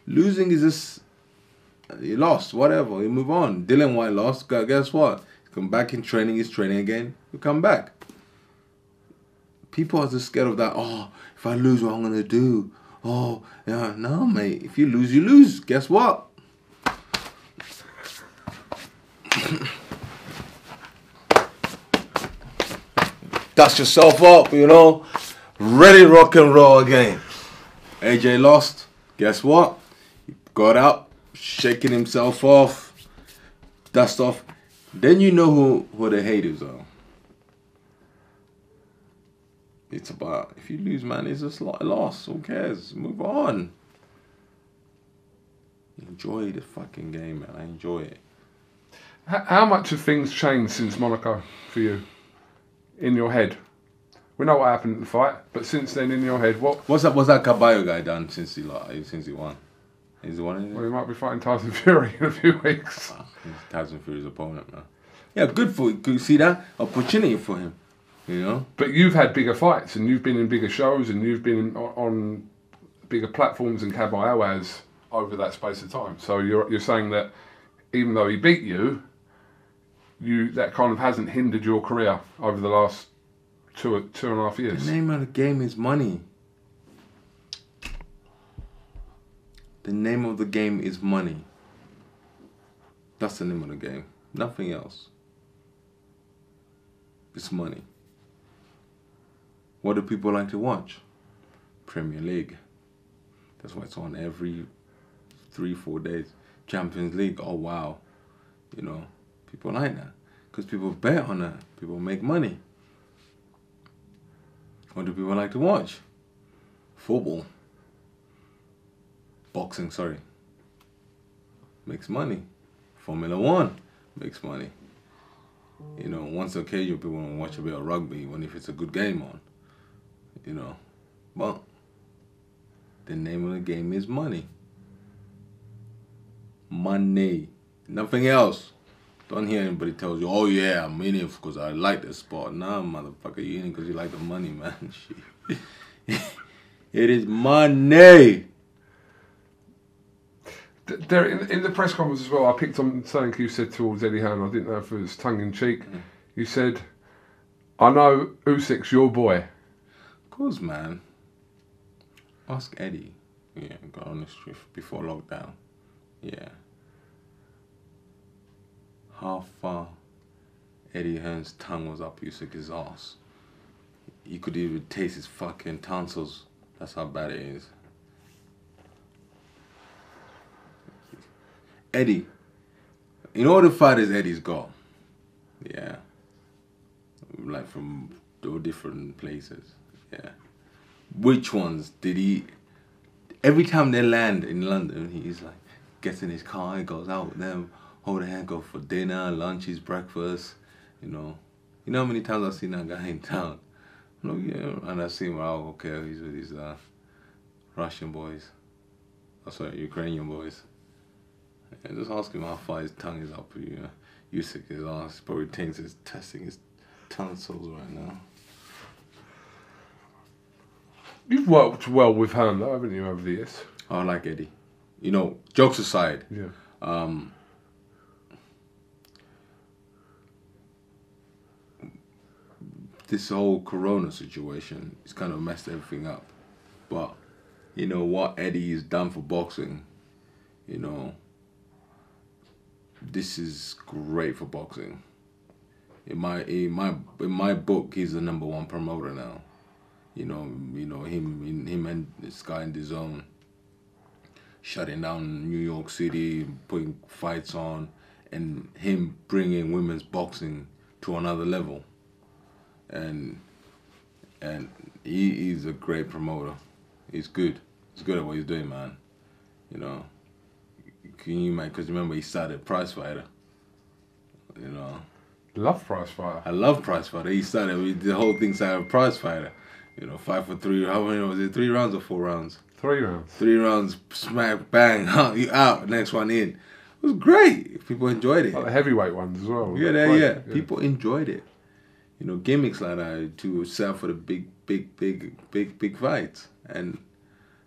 Losing 0.07 0.53
is 0.53 0.61
just 0.61 1.01
you 2.01 2.17
lost, 2.17 2.55
whatever. 2.55 3.03
You 3.03 3.09
move 3.09 3.33
on. 3.33 3.67
Dillian 3.67 3.97
Whyte 3.97 4.13
lost. 4.13 4.49
Guess 4.49 4.93
what? 4.93 5.25
Come 5.53 5.71
back 5.71 5.93
in 5.93 6.03
training. 6.03 6.37
He's 6.37 6.51
training 6.51 6.79
again. 6.79 7.17
You 7.33 7.41
come 7.41 7.61
back. 7.61 7.91
People 9.73 9.99
are 9.99 10.09
just 10.09 10.27
scared 10.27 10.47
of 10.47 10.57
that. 10.59 10.75
Oh, 10.77 11.09
if 11.37 11.45
I 11.45 11.55
lose, 11.55 11.83
what 11.83 11.95
I'm 11.95 12.03
gonna 12.05 12.23
do? 12.23 12.71
Oh, 13.03 13.43
yeah, 13.67 13.93
no, 13.97 14.25
mate. 14.25 14.63
If 14.63 14.79
you 14.79 14.87
lose, 14.87 15.13
you 15.13 15.23
lose. 15.23 15.59
Guess 15.59 15.91
what? 15.91 16.29
Dust 23.57 23.79
yourself 23.79 24.23
up, 24.23 24.53
you 24.53 24.67
know. 24.67 25.07
Ready 25.59 26.05
rock 26.05 26.37
and 26.37 26.55
roll 26.55 26.81
again. 26.81 27.19
AJ 28.03 28.39
lost. 28.39 28.87
Guess 29.17 29.43
what? 29.43 29.79
He 30.27 30.35
got 30.53 30.77
up, 30.77 31.11
shaking 31.33 31.91
himself 31.91 32.45
off, 32.45 32.93
dust 33.95 34.21
off. 34.21 34.45
Then 34.93 35.21
you 35.21 35.33
know 35.33 35.51
who, 35.51 35.89
who 35.97 36.11
the 36.11 36.23
haters 36.23 36.63
are. 36.63 36.85
It's 39.91 40.11
about 40.11 40.53
if 40.59 40.69
you 40.69 40.77
lose, 40.77 41.03
man, 41.03 41.27
it's 41.27 41.41
just 41.41 41.63
like 41.63 41.81
a 41.81 41.85
loss. 41.85 42.27
Who 42.27 42.41
cares? 42.41 42.95
Move 42.95 43.23
on. 43.23 43.73
Enjoy 46.07 46.53
the 46.53 46.61
fucking 46.61 47.11
game, 47.11 47.41
man. 47.41 47.55
I 47.57 47.63
enjoy 47.63 48.01
it. 48.01 48.19
How 49.27 49.65
much 49.65 49.91
have 49.91 50.03
things 50.03 50.31
changed 50.31 50.73
since 50.73 50.99
Monaco 50.99 51.43
for 51.71 51.81
you? 51.81 52.03
In 52.99 53.15
your 53.15 53.33
head? 53.33 53.57
We 54.39 54.45
know 54.45 54.59
what 54.59 54.67
happened 54.69 54.95
in 54.95 55.01
the 55.01 55.07
fight, 55.07 55.37
but 55.53 55.65
since 55.65 55.95
then, 55.95 56.11
in 56.11 56.23
your 56.23 56.39
head, 56.39 56.61
what? 56.61 56.87
What's 56.89 57.05
that? 57.05 57.15
What's 57.15 57.29
that 57.29 57.43
Kabayel 57.43 57.87
guy 57.87 58.03
done 58.03 58.29
since 58.29 58.55
he 58.55 58.63
like, 58.63 59.05
since 59.05 59.27
he 59.27 59.33
won? 59.33 59.57
He's 60.23 60.37
the 60.37 60.45
one. 60.45 60.75
Well, 60.75 60.85
you 60.85 60.91
might 60.91 61.07
be 61.07 61.15
fighting 61.15 61.41
Tyson 61.41 61.71
Fury 61.71 62.15
in 62.19 62.27
a 62.27 62.31
few 62.31 62.59
weeks. 62.65 63.13
Ah, 63.15 63.27
he's 63.43 63.53
Tyson 63.71 63.99
Fury's 64.01 64.27
opponent, 64.27 64.71
man. 64.73 64.83
Yeah, 65.35 65.47
good 65.47 65.75
for 65.75 65.93
good. 65.93 66.21
See 66.21 66.37
that 66.39 66.65
opportunity 66.79 67.37
for 67.37 67.59
him. 67.59 67.75
You 68.27 68.43
know. 68.43 68.67
But 68.77 68.93
you've 68.93 69.15
had 69.15 69.33
bigger 69.33 69.55
fights, 69.55 69.97
and 69.97 70.09
you've 70.09 70.23
been 70.23 70.37
in 70.37 70.49
bigger 70.49 70.69
shows, 70.69 71.11
and 71.11 71.23
you've 71.23 71.43
been 71.43 71.77
on, 71.77 71.93
on 71.97 72.51
bigger 73.09 73.29
platforms 73.29 73.83
than 73.83 73.93
Kabayel 73.93 74.47
has 74.47 74.83
over 75.13 75.37
that 75.37 75.55
space 75.55 75.83
of 75.83 75.91
time. 75.91 76.19
So 76.19 76.39
you're 76.39 76.71
you're 76.71 76.81
saying 76.81 77.11
that 77.11 77.31
even 77.93 78.15
though 78.15 78.29
he 78.29 78.37
beat 78.37 78.63
you, 78.63 79.03
you 80.21 80.51
that 80.53 80.73
kind 80.73 80.93
of 80.93 80.99
hasn't 80.99 81.31
hindered 81.31 81.65
your 81.65 81.81
career 81.81 82.21
over 82.41 82.59
the 82.61 82.69
last 82.69 83.09
two 83.77 84.09
two 84.15 84.31
and 84.31 84.41
a 84.41 84.43
half 84.45 84.59
years. 84.59 84.87
The 84.87 84.93
name 84.93 85.11
of 85.11 85.21
the 85.21 85.27
game 85.27 85.61
is 85.61 85.77
money. 85.77 86.21
The 89.83 89.93
name 89.93 90.25
of 90.25 90.39
the 90.39 90.45
game 90.45 90.81
is 90.81 91.01
money. 91.01 91.45
That's 93.19 93.39
the 93.39 93.45
name 93.45 93.63
of 93.63 93.69
the 93.69 93.77
game. 93.77 94.07
Nothing 94.35 94.73
else. 94.73 95.09
It's 97.35 97.53
money. 97.53 97.83
What 99.83 99.95
do 99.95 100.03
people 100.03 100.33
like 100.33 100.51
to 100.51 100.59
watch? 100.59 100.99
Premier 101.87 102.21
League. 102.21 102.57
That's 103.63 103.75
why 103.75 103.85
it's 103.85 103.97
on 103.97 104.17
every 104.17 104.67
three, 105.53 105.75
four 105.75 106.01
days. 106.01 106.33
Champions 106.67 107.15
League. 107.15 107.41
Oh 107.43 107.55
wow. 107.55 107.99
You 108.75 108.83
know, 108.83 109.05
people 109.57 109.73
like 109.73 109.97
that. 109.97 110.13
Because 110.51 110.67
people 110.67 110.91
bet 110.91 111.25
on 111.25 111.41
that. 111.41 111.57
People 111.79 111.99
make 111.99 112.23
money. 112.23 112.59
What 114.95 115.07
do 115.07 115.13
people 115.13 115.35
like 115.35 115.53
to 115.53 115.59
watch? 115.59 115.99
Football. 116.97 117.45
Boxing, 119.53 119.91
sorry. 119.91 120.17
Makes 121.85 122.09
money. 122.09 122.43
Formula 122.97 123.39
One 123.39 123.79
makes 124.19 124.43
money. 124.43 124.71
You 125.99 126.09
know, 126.09 126.25
once 126.25 126.57
occasion 126.57 126.97
people 126.97 127.11
want 127.11 127.29
to 127.29 127.37
watch 127.37 127.59
a 127.59 127.63
bit 127.63 127.75
of 127.75 127.85
rugby 127.85 128.25
when 128.27 128.43
if 128.43 128.55
it's 128.55 128.69
a 128.69 128.73
good 128.73 128.93
game 128.93 129.23
on. 129.23 129.41
You 130.45 130.55
know. 130.55 130.77
But 131.35 131.61
the 133.05 133.15
name 133.15 133.47
of 133.47 133.53
the 133.53 133.61
game 133.61 133.93
is 133.93 134.09
money. 134.09 134.49
Money. 136.71 137.49
Nothing 137.87 138.27
else. 138.27 138.73
Don't 139.29 139.49
hear 139.49 139.63
anybody 139.63 139.93
tells 139.93 140.21
you, 140.21 140.29
oh 140.29 140.47
yeah, 140.47 140.85
I'm 140.85 141.01
in 141.03 141.17
it 141.17 141.27
because 141.27 141.57
I 141.57 141.73
like 141.73 142.03
the 142.03 142.15
sport. 142.15 142.55
Nah, 142.55 142.81
motherfucker, 142.81 143.45
you 143.45 143.59
in 143.59 143.67
it 143.67 143.71
because 143.71 143.89
you 143.89 143.95
like 143.95 144.13
the 144.13 144.19
money, 144.19 144.49
man. 144.51 144.93
Shit. 144.93 146.21
it 146.93 147.11
is 147.11 147.27
money. 147.27 148.47
There, 150.87 151.27
in, 151.29 151.51
in 151.51 151.63
the 151.63 151.71
press 151.71 151.93
conference 151.93 152.21
as 152.21 152.29
well, 152.29 152.47
I 152.47 152.53
picked 152.53 152.79
on 152.79 153.05
something 153.05 153.35
you 153.41 153.49
said 153.49 153.73
towards 153.73 154.05
Eddie 154.05 154.21
Hearn. 154.21 154.43
I 154.43 154.53
didn't 154.53 154.69
know 154.69 154.79
if 154.79 154.93
it 154.93 155.01
was 155.01 155.17
tongue 155.17 155.41
in 155.41 155.53
cheek. 155.53 155.85
Mm. 155.85 156.03
You 156.37 156.45
said, 156.45 156.81
"I 157.81 157.91
know 157.91 158.31
Usyk's 158.45 158.93
your 158.93 159.11
boy." 159.11 159.39
Of 159.39 160.31
course, 160.31 160.61
man. 160.61 161.01
Ask 162.49 162.77
Eddie. 162.79 163.13
Yeah, 163.57 163.77
got 163.91 164.07
on 164.07 164.21
the 164.21 164.29
street 164.29 164.57
before 164.75 165.03
lockdown. 165.03 165.51
Yeah. 166.23 166.51
How 169.17 169.45
far 169.61 169.89
Eddie 170.95 171.19
Hearn's 171.19 171.53
tongue 171.53 171.91
was 171.91 172.01
up 172.01 172.21
Usyk's 172.21 172.71
ass. 172.71 173.17
You 174.25 174.39
could 174.39 174.57
even 174.57 174.85
taste 174.89 175.17
his 175.17 175.27
fucking 175.27 175.79
tonsils. 175.79 176.45
That's 176.79 176.95
how 176.95 177.07
bad 177.07 177.31
it 177.31 177.41
is. 177.41 177.69
Eddie. 181.95 182.27
You 183.35 183.45
know 183.45 183.55
what 183.55 183.65
the 183.65 183.71
fighters 183.71 184.11
Eddie's 184.11 184.41
got? 184.41 184.71
Yeah. 185.75 185.97
Like 187.39 187.69
from 187.69 188.11
different 188.63 189.17
places. 189.17 189.75
Yeah. 190.13 190.31
Which 191.19 191.53
ones 191.53 191.93
did 192.01 192.17
he 192.17 192.45
every 193.43 193.65
time 193.65 193.93
they 193.93 194.03
land 194.03 194.45
in 194.45 194.63
London, 194.63 195.11
he's 195.11 195.41
like 195.41 195.55
gets 196.01 196.23
in 196.23 196.31
his 196.31 196.43
car, 196.43 196.79
he 196.79 196.85
goes 196.85 197.09
out 197.09 197.29
with 197.29 197.39
them, 197.39 197.71
hold 198.07 198.23
a 198.23 198.27
hand, 198.27 198.47
go 198.47 198.61
for 198.61 198.79
dinner, 198.79 199.31
lunches, 199.33 199.81
breakfast, 199.81 200.55
you 201.03 201.09
know. 201.09 201.37
You 201.85 201.93
know 201.93 201.99
how 202.01 202.07
many 202.07 202.21
times 202.23 202.47
I've 202.47 202.55
seen 202.55 202.71
that 202.71 202.89
guy 202.89 203.07
in 203.09 203.19
town? 203.19 203.59
No, 204.23 204.35
yeah, 204.37 204.91
and 204.91 205.03
I 205.03 205.09
see 205.09 205.27
him, 205.27 205.39
oh, 205.41 205.75
okay, 205.77 206.09
he's 206.09 206.21
with 206.21 206.33
these 206.33 206.53
uh, 206.53 206.77
Russian 207.75 208.13
boys. 208.13 208.49
Oh, 209.47 209.51
sorry, 209.51 209.79
Ukrainian 209.81 210.29
boys. 210.29 210.63
And 211.85 211.99
just 211.99 212.11
ask 212.11 212.33
him 212.33 212.43
how 212.43 212.57
far 212.57 212.81
his 212.81 212.93
tongue 212.93 213.23
is 213.23 213.33
up. 213.33 213.51
You 213.57 213.77
know, 213.81 213.91
Usyk 214.33 214.69
his 214.69 214.85
ass 214.85 215.21
probably 215.21 215.47
thinks 215.47 215.79
he's 215.79 215.97
testing 216.05 216.45
his 216.45 216.59
tonsils 217.09 217.69
right 217.69 217.91
now. 217.91 218.21
You've 221.29 221.49
worked 221.49 221.89
well 221.89 222.15
with 222.15 222.33
though, 222.33 222.73
haven't 222.73 222.95
you, 222.95 223.05
over 223.07 223.21
the 223.21 223.33
years? 223.33 223.63
I 223.91 224.03
like 224.05 224.27
Eddie. 224.27 224.51
You 225.01 225.11
know, 225.11 225.39
jokes 225.53 225.79
aside, 225.81 226.25
Yeah. 226.31 226.49
um, 226.81 227.33
this 233.07 233.29
whole 233.29 233.61
Corona 233.63 234.11
situation 234.11 234.97
has 235.03 235.13
kind 235.13 235.33
of 235.33 235.41
messed 235.41 235.69
everything 235.69 236.07
up. 236.07 236.25
But 236.89 237.15
you 237.75 237.87
know 237.87 238.05
what 238.05 238.39
Eddie 238.39 238.73
has 238.73 238.83
done 238.83 239.11
for 239.11 239.21
boxing, 239.21 239.85
you 240.67 240.79
know, 240.79 241.15
this 243.03 243.39
is 243.39 243.75
great 243.87 244.37
for 244.37 244.47
boxing. 244.47 245.03
In 246.07 246.19
my 246.19 246.43
in 246.45 246.71
my 246.71 246.95
in 247.21 247.31
my 247.31 247.55
book, 247.55 247.95
he's 247.95 248.13
the 248.13 248.21
number 248.21 248.47
one 248.47 248.67
promoter 248.67 249.11
now. 249.11 249.41
You 250.15 250.25
know, 250.25 250.51
you 250.73 250.87
know 250.87 251.03
him, 251.03 251.67
him 251.67 251.87
and 251.87 252.11
this 252.19 252.41
guy 252.41 252.63
in 252.63 252.73
the 252.73 252.83
zone, 252.83 253.25
shutting 254.63 255.03
down 255.03 255.51
New 255.51 255.59
York 255.59 255.91
City, 255.91 256.47
putting 256.69 256.99
fights 257.07 257.55
on, 257.55 257.91
and 258.33 258.69
him 258.79 259.19
bringing 259.29 259.73
women's 259.73 260.03
boxing 260.03 260.69
to 261.03 261.17
another 261.17 261.45
level. 261.45 261.85
And 262.91 263.41
and 264.41 264.71
he, 265.05 265.31
he's 265.31 265.67
a 265.67 265.73
great 265.73 266.11
promoter. 266.11 266.55
He's 267.11 267.27
good. 267.27 267.61
He's 267.95 268.03
good 268.03 268.19
at 268.19 268.25
what 268.25 268.37
he's 268.37 268.45
doing, 268.45 268.69
man. 268.69 268.97
You 269.73 269.79
know. 269.79 270.05
Can 271.19 271.41
you 271.41 271.53
imagine? 271.53 271.73
Because 271.73 271.89
remember, 271.89 272.15
he 272.15 272.21
started 272.21 272.65
Prize 272.65 272.93
Fighter. 272.93 273.25
You 274.61 274.69
know. 274.69 275.01
Love 275.55 275.85
Prize 275.87 276.11
Fighter. 276.11 276.43
I 276.45 276.51
love 276.51 276.83
Prize 276.83 277.09
Fighter. 277.09 277.31
He 277.31 277.43
started 277.43 278.01
the 278.01 278.15
whole 278.15 278.37
thing 278.37 278.55
started 278.55 278.81
with 278.81 278.91
Prize 278.91 279.17
Fighter. 279.17 279.53
You 280.01 280.07
know, 280.07 280.19
five 280.19 280.47
for 280.47 280.57
three. 280.57 280.85
How 280.85 281.03
many 281.03 281.21
was 281.21 281.41
it? 281.41 281.55
Three 281.55 281.71
rounds 281.71 281.95
or 281.95 282.01
four 282.01 282.21
rounds? 282.21 282.59
Three 282.77 283.01
rounds. 283.01 283.33
Three 283.33 283.57
rounds, 283.57 283.97
smack, 284.11 284.71
bang, 284.71 285.07
you 285.39 285.51
out. 285.51 285.89
Next 285.89 286.13
one 286.13 286.31
in. 286.31 286.51
It 286.51 287.07
was 287.07 287.15
great. 287.15 287.87
People 287.89 288.09
enjoyed 288.09 288.47
it. 288.47 288.55
Like 288.55 288.67
the 288.67 288.71
heavyweight 288.71 289.15
ones 289.15 289.43
as 289.43 289.49
well. 289.49 289.75
Yeah, 289.77 289.91
yeah, 289.91 290.13
yeah. 290.15 290.39
People 290.53 290.81
enjoyed 290.81 291.29
it. 291.31 291.43
You 292.19 292.27
know, 292.27 292.37
gimmicks 292.37 292.81
like 292.81 292.97
that 292.97 293.33
to 293.39 293.65
sell 293.65 293.95
for 293.95 294.07
the 294.07 294.15
big, 294.15 294.49
big, 294.67 294.97
big, 294.97 295.37
big, 295.51 295.79
big 295.79 295.99
fights. 295.99 296.49
And 296.67 296.99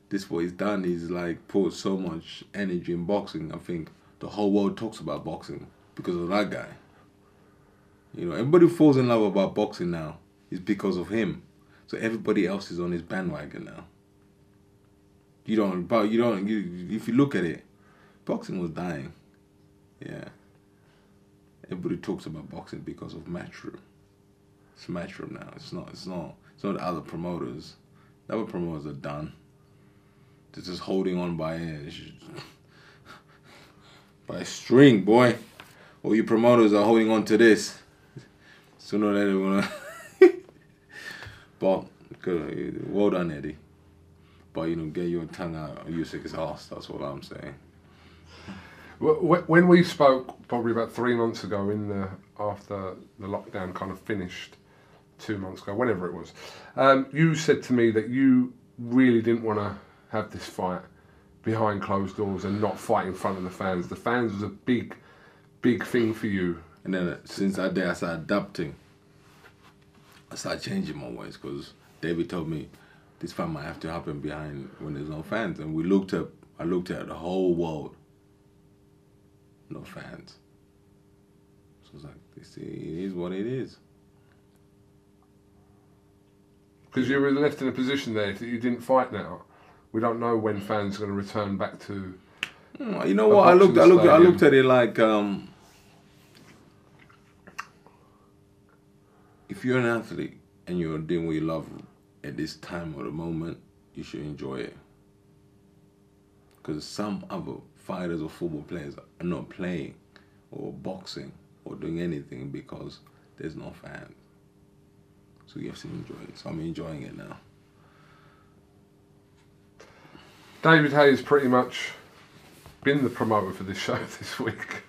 this 0.10 0.29
what 0.29 0.39
he's 0.39 0.51
done 0.51 0.86
is 0.86 1.10
like 1.10 1.48
put 1.48 1.74
so 1.74 1.98
much 1.98 2.44
energy 2.53 2.94
in 2.94 3.06
boxing. 3.06 3.53
I 3.53 3.58
think 3.58 3.89
the 4.20 4.27
whole 4.27 4.51
world 4.51 4.77
talks 4.77 5.00
about 5.00 5.24
boxing 5.24 5.68
because 5.96 6.15
of 6.15 6.29
that 6.29 6.50
guy. 6.50 6.68
You 8.15 8.25
know, 8.25 8.32
everybody 8.34 8.68
falls 8.68 8.98
in 8.98 9.08
love 9.08 9.22
about 9.22 9.53
boxing 9.53 9.91
now 9.91 10.18
is 10.50 10.60
because 10.60 10.98
of 10.98 11.10
him. 11.10 11.44
So 11.88 11.98
everybody 11.98 12.48
else 12.48 12.72
is 12.72 12.79
on 12.79 12.91
his 12.91 13.01
bandwagon 13.01 13.65
now. 13.65 13.86
You 15.46 15.56
don't, 15.56 15.84
but 15.84 16.10
you 16.10 16.20
don't. 16.20 16.48
You, 16.48 16.88
if 16.96 17.08
you 17.08 17.15
look 17.15 17.36
at 17.36 17.44
it, 17.44 17.63
boxing 18.25 18.60
was 18.60 18.72
dying. 18.72 19.13
Yeah. 20.00 20.25
Everybody 21.65 21.98
talks 21.98 22.25
about 22.25 22.50
boxing 22.50 22.79
because 22.79 23.13
of 23.13 23.22
Matchroom. 23.22 23.79
It's 24.79 24.88
Matchroom 24.88 25.31
now. 25.33 25.50
It's 25.57 25.74
not. 25.74 25.89
It's 25.89 26.07
not. 26.07 26.36
It's 26.55 26.63
not 26.63 26.75
the 26.77 26.83
other 26.86 27.01
promoters. 27.01 27.75
The 28.27 28.36
other 28.36 28.45
promoters 28.45 28.86
are 28.86 28.93
done. 28.93 29.33
They're 30.53 30.63
just 30.63 30.79
holding 30.81 31.19
on 31.19 31.36
by 31.36 31.57
by 34.27 34.38
a 34.38 34.45
string, 34.45 35.03
boy. 35.03 35.36
All 36.01 36.15
you 36.15 36.24
promoters 36.24 36.74
are 36.74 36.86
holding 36.86 37.12
on 37.12 37.25
to 37.25 37.38
this. 37.38 37.79
Sooner 38.77 39.07
or 39.07 39.13
later, 39.13 39.38
we're 39.39 40.31
but 41.59 41.86
good, 42.21 42.89
well 42.89 43.09
done, 43.09 43.31
Eddie. 43.31 43.57
But 44.53 44.69
you 44.69 44.77
know, 44.77 44.86
get 44.86 45.09
your 45.09 45.25
tongue 45.25 45.57
out 45.57 45.79
of 45.79 45.88
Usyk's 45.88 46.33
ass. 46.33 46.67
That's 46.67 46.88
what 46.89 47.01
I'm 47.03 47.21
saying. 47.21 47.55
Wh- 49.01 49.19
wh- 49.21 49.50
When 49.50 49.67
we 49.67 49.83
spoke 49.83 50.48
probably 50.48 50.71
about 50.71 50.93
three 50.93 51.15
months 51.15 51.43
ago, 51.43 51.69
in 51.69 51.89
the 51.89 52.07
after 52.39 52.95
the 53.19 53.27
lockdown 53.27 53.74
kind 53.75 53.91
of 53.91 54.00
finished, 54.00 54.55
two 55.20 55.38
months 55.38 55.62
ago, 55.62 55.76
whenever 55.76 56.08
it 56.08 56.14
was, 56.14 56.34
um, 56.76 57.08
you 57.12 57.36
said 57.36 57.62
to 57.64 57.74
me 57.74 57.92
that 57.92 58.10
you 58.10 58.54
really 58.78 59.22
didn't 59.22 59.44
want 59.44 59.60
to 59.60 59.76
have 60.10 60.32
this 60.32 60.46
fight 60.46 60.82
behind 61.44 61.82
closed 61.82 62.18
doors 62.18 62.46
and 62.46 62.62
not 62.62 62.80
fight 62.80 63.08
in 63.08 63.14
front 63.14 63.38
of 63.38 63.44
the 63.44 63.50
fans. 63.50 63.88
The 63.88 63.96
fans 63.96 64.34
was 64.34 64.44
a 64.44 64.48
big, 64.48 64.96
big 65.62 65.86
thing 65.86 66.14
for 66.14 66.28
you. 66.28 66.62
And 66.84 66.94
then 66.94 67.08
uh, 67.10 67.18
since 67.26 67.56
that 67.58 67.74
day, 67.74 67.86
I 67.86 67.94
started 67.94 68.24
adapting. 68.24 68.76
I 70.32 70.36
started 70.36 70.62
changing 70.62 70.98
my 70.98 71.10
ways 71.10 71.38
because 71.38 71.74
David 72.02 72.30
told 72.30 72.50
me 72.50 72.70
this 73.20 73.34
fight 73.34 73.50
might 73.50 73.64
have 73.64 73.80
to 73.82 73.92
happen 73.92 74.20
behind 74.20 74.70
when 74.80 74.94
there's 74.94 75.10
no 75.10 75.24
fans. 75.24 75.60
And 75.60 75.74
we 75.74 75.84
looked 75.84 76.14
up, 76.14 76.30
I 76.60 76.64
looked 76.64 76.92
at 76.92 77.08
the 77.08 77.16
whole 77.16 77.54
world. 77.54 77.96
No 79.70 79.82
fans. 79.82 80.36
So 81.84 81.92
it's 81.96 82.04
like, 82.04 82.14
this 82.36 82.58
is 82.58 83.14
what 83.14 83.32
it 83.32 83.46
is. 83.46 83.78
Because 86.91 87.10
you 87.10 87.19
were 87.19 87.31
left 87.31 87.62
in 87.62 87.67
a 87.67 87.72
position 87.72 88.13
there 88.13 88.34
that 88.34 88.46
you 88.46 88.60
didn't 88.60 88.81
fight 88.81 89.12
now. 89.13 89.43
We 89.91 90.01
don't 90.01 90.19
know 90.19 90.38
when 90.38 90.60
fans 90.60 90.96
are 90.96 91.00
going 91.05 91.12
to 91.12 91.17
return 91.17 91.58
back 91.58 91.79
to. 91.81 92.17
Mm, 92.79 93.08
You 93.08 93.13
know 93.13 93.27
what? 93.29 93.48
I 93.48 93.53
looked. 93.53 93.77
I 93.77 93.86
looked. 93.86 94.05
I 94.05 94.17
looked 94.17 94.41
at 94.43 94.53
it 94.53 94.65
like 94.65 95.00
um, 95.00 95.50
if 99.50 99.65
you're 99.65 99.79
an 99.79 99.86
athlete 99.86 100.38
and 100.67 100.79
you're 100.79 100.98
doing 101.00 101.25
what 101.25 101.34
you 101.34 101.41
love 101.41 101.67
at 102.24 102.38
this 102.38 102.55
time 102.58 102.93
or 102.98 103.03
the 103.03 103.12
moment, 103.12 103.58
you 103.96 104.03
should 104.03 104.22
enjoy 104.22 104.55
it. 104.55 104.75
Because 106.58 106.84
some 106.84 107.25
other 107.29 107.53
fighters 107.75 108.22
or 108.22 108.29
football 108.29 108.62
players 108.63 108.96
are 108.96 109.25
not 109.25 109.50
playing 109.50 109.96
or 110.51 110.72
boxing 110.72 111.31
or 111.65 111.75
doing 111.75 112.00
anything 112.00 112.50
because 112.50 113.00
there's 113.38 113.55
no 113.55 113.72
fans. 113.81 114.13
So 115.51 115.60
you 115.60 115.70
have 115.70 115.79
to 115.79 115.88
enjoy 115.88 116.15
it. 116.27 116.38
So 116.38 116.50
I'm 116.50 116.60
enjoying 116.60 117.01
it 117.03 117.18
now. 117.18 117.38
David 120.62 120.91
Haye's 120.91 121.22
pretty 121.22 121.48
much 121.48 121.91
been 122.84 123.03
the 123.03 123.10
promoter 123.10 123.51
for 123.51 123.63
this 123.63 123.77
show 123.88 123.98
this 124.20 124.39
week. 124.39 124.84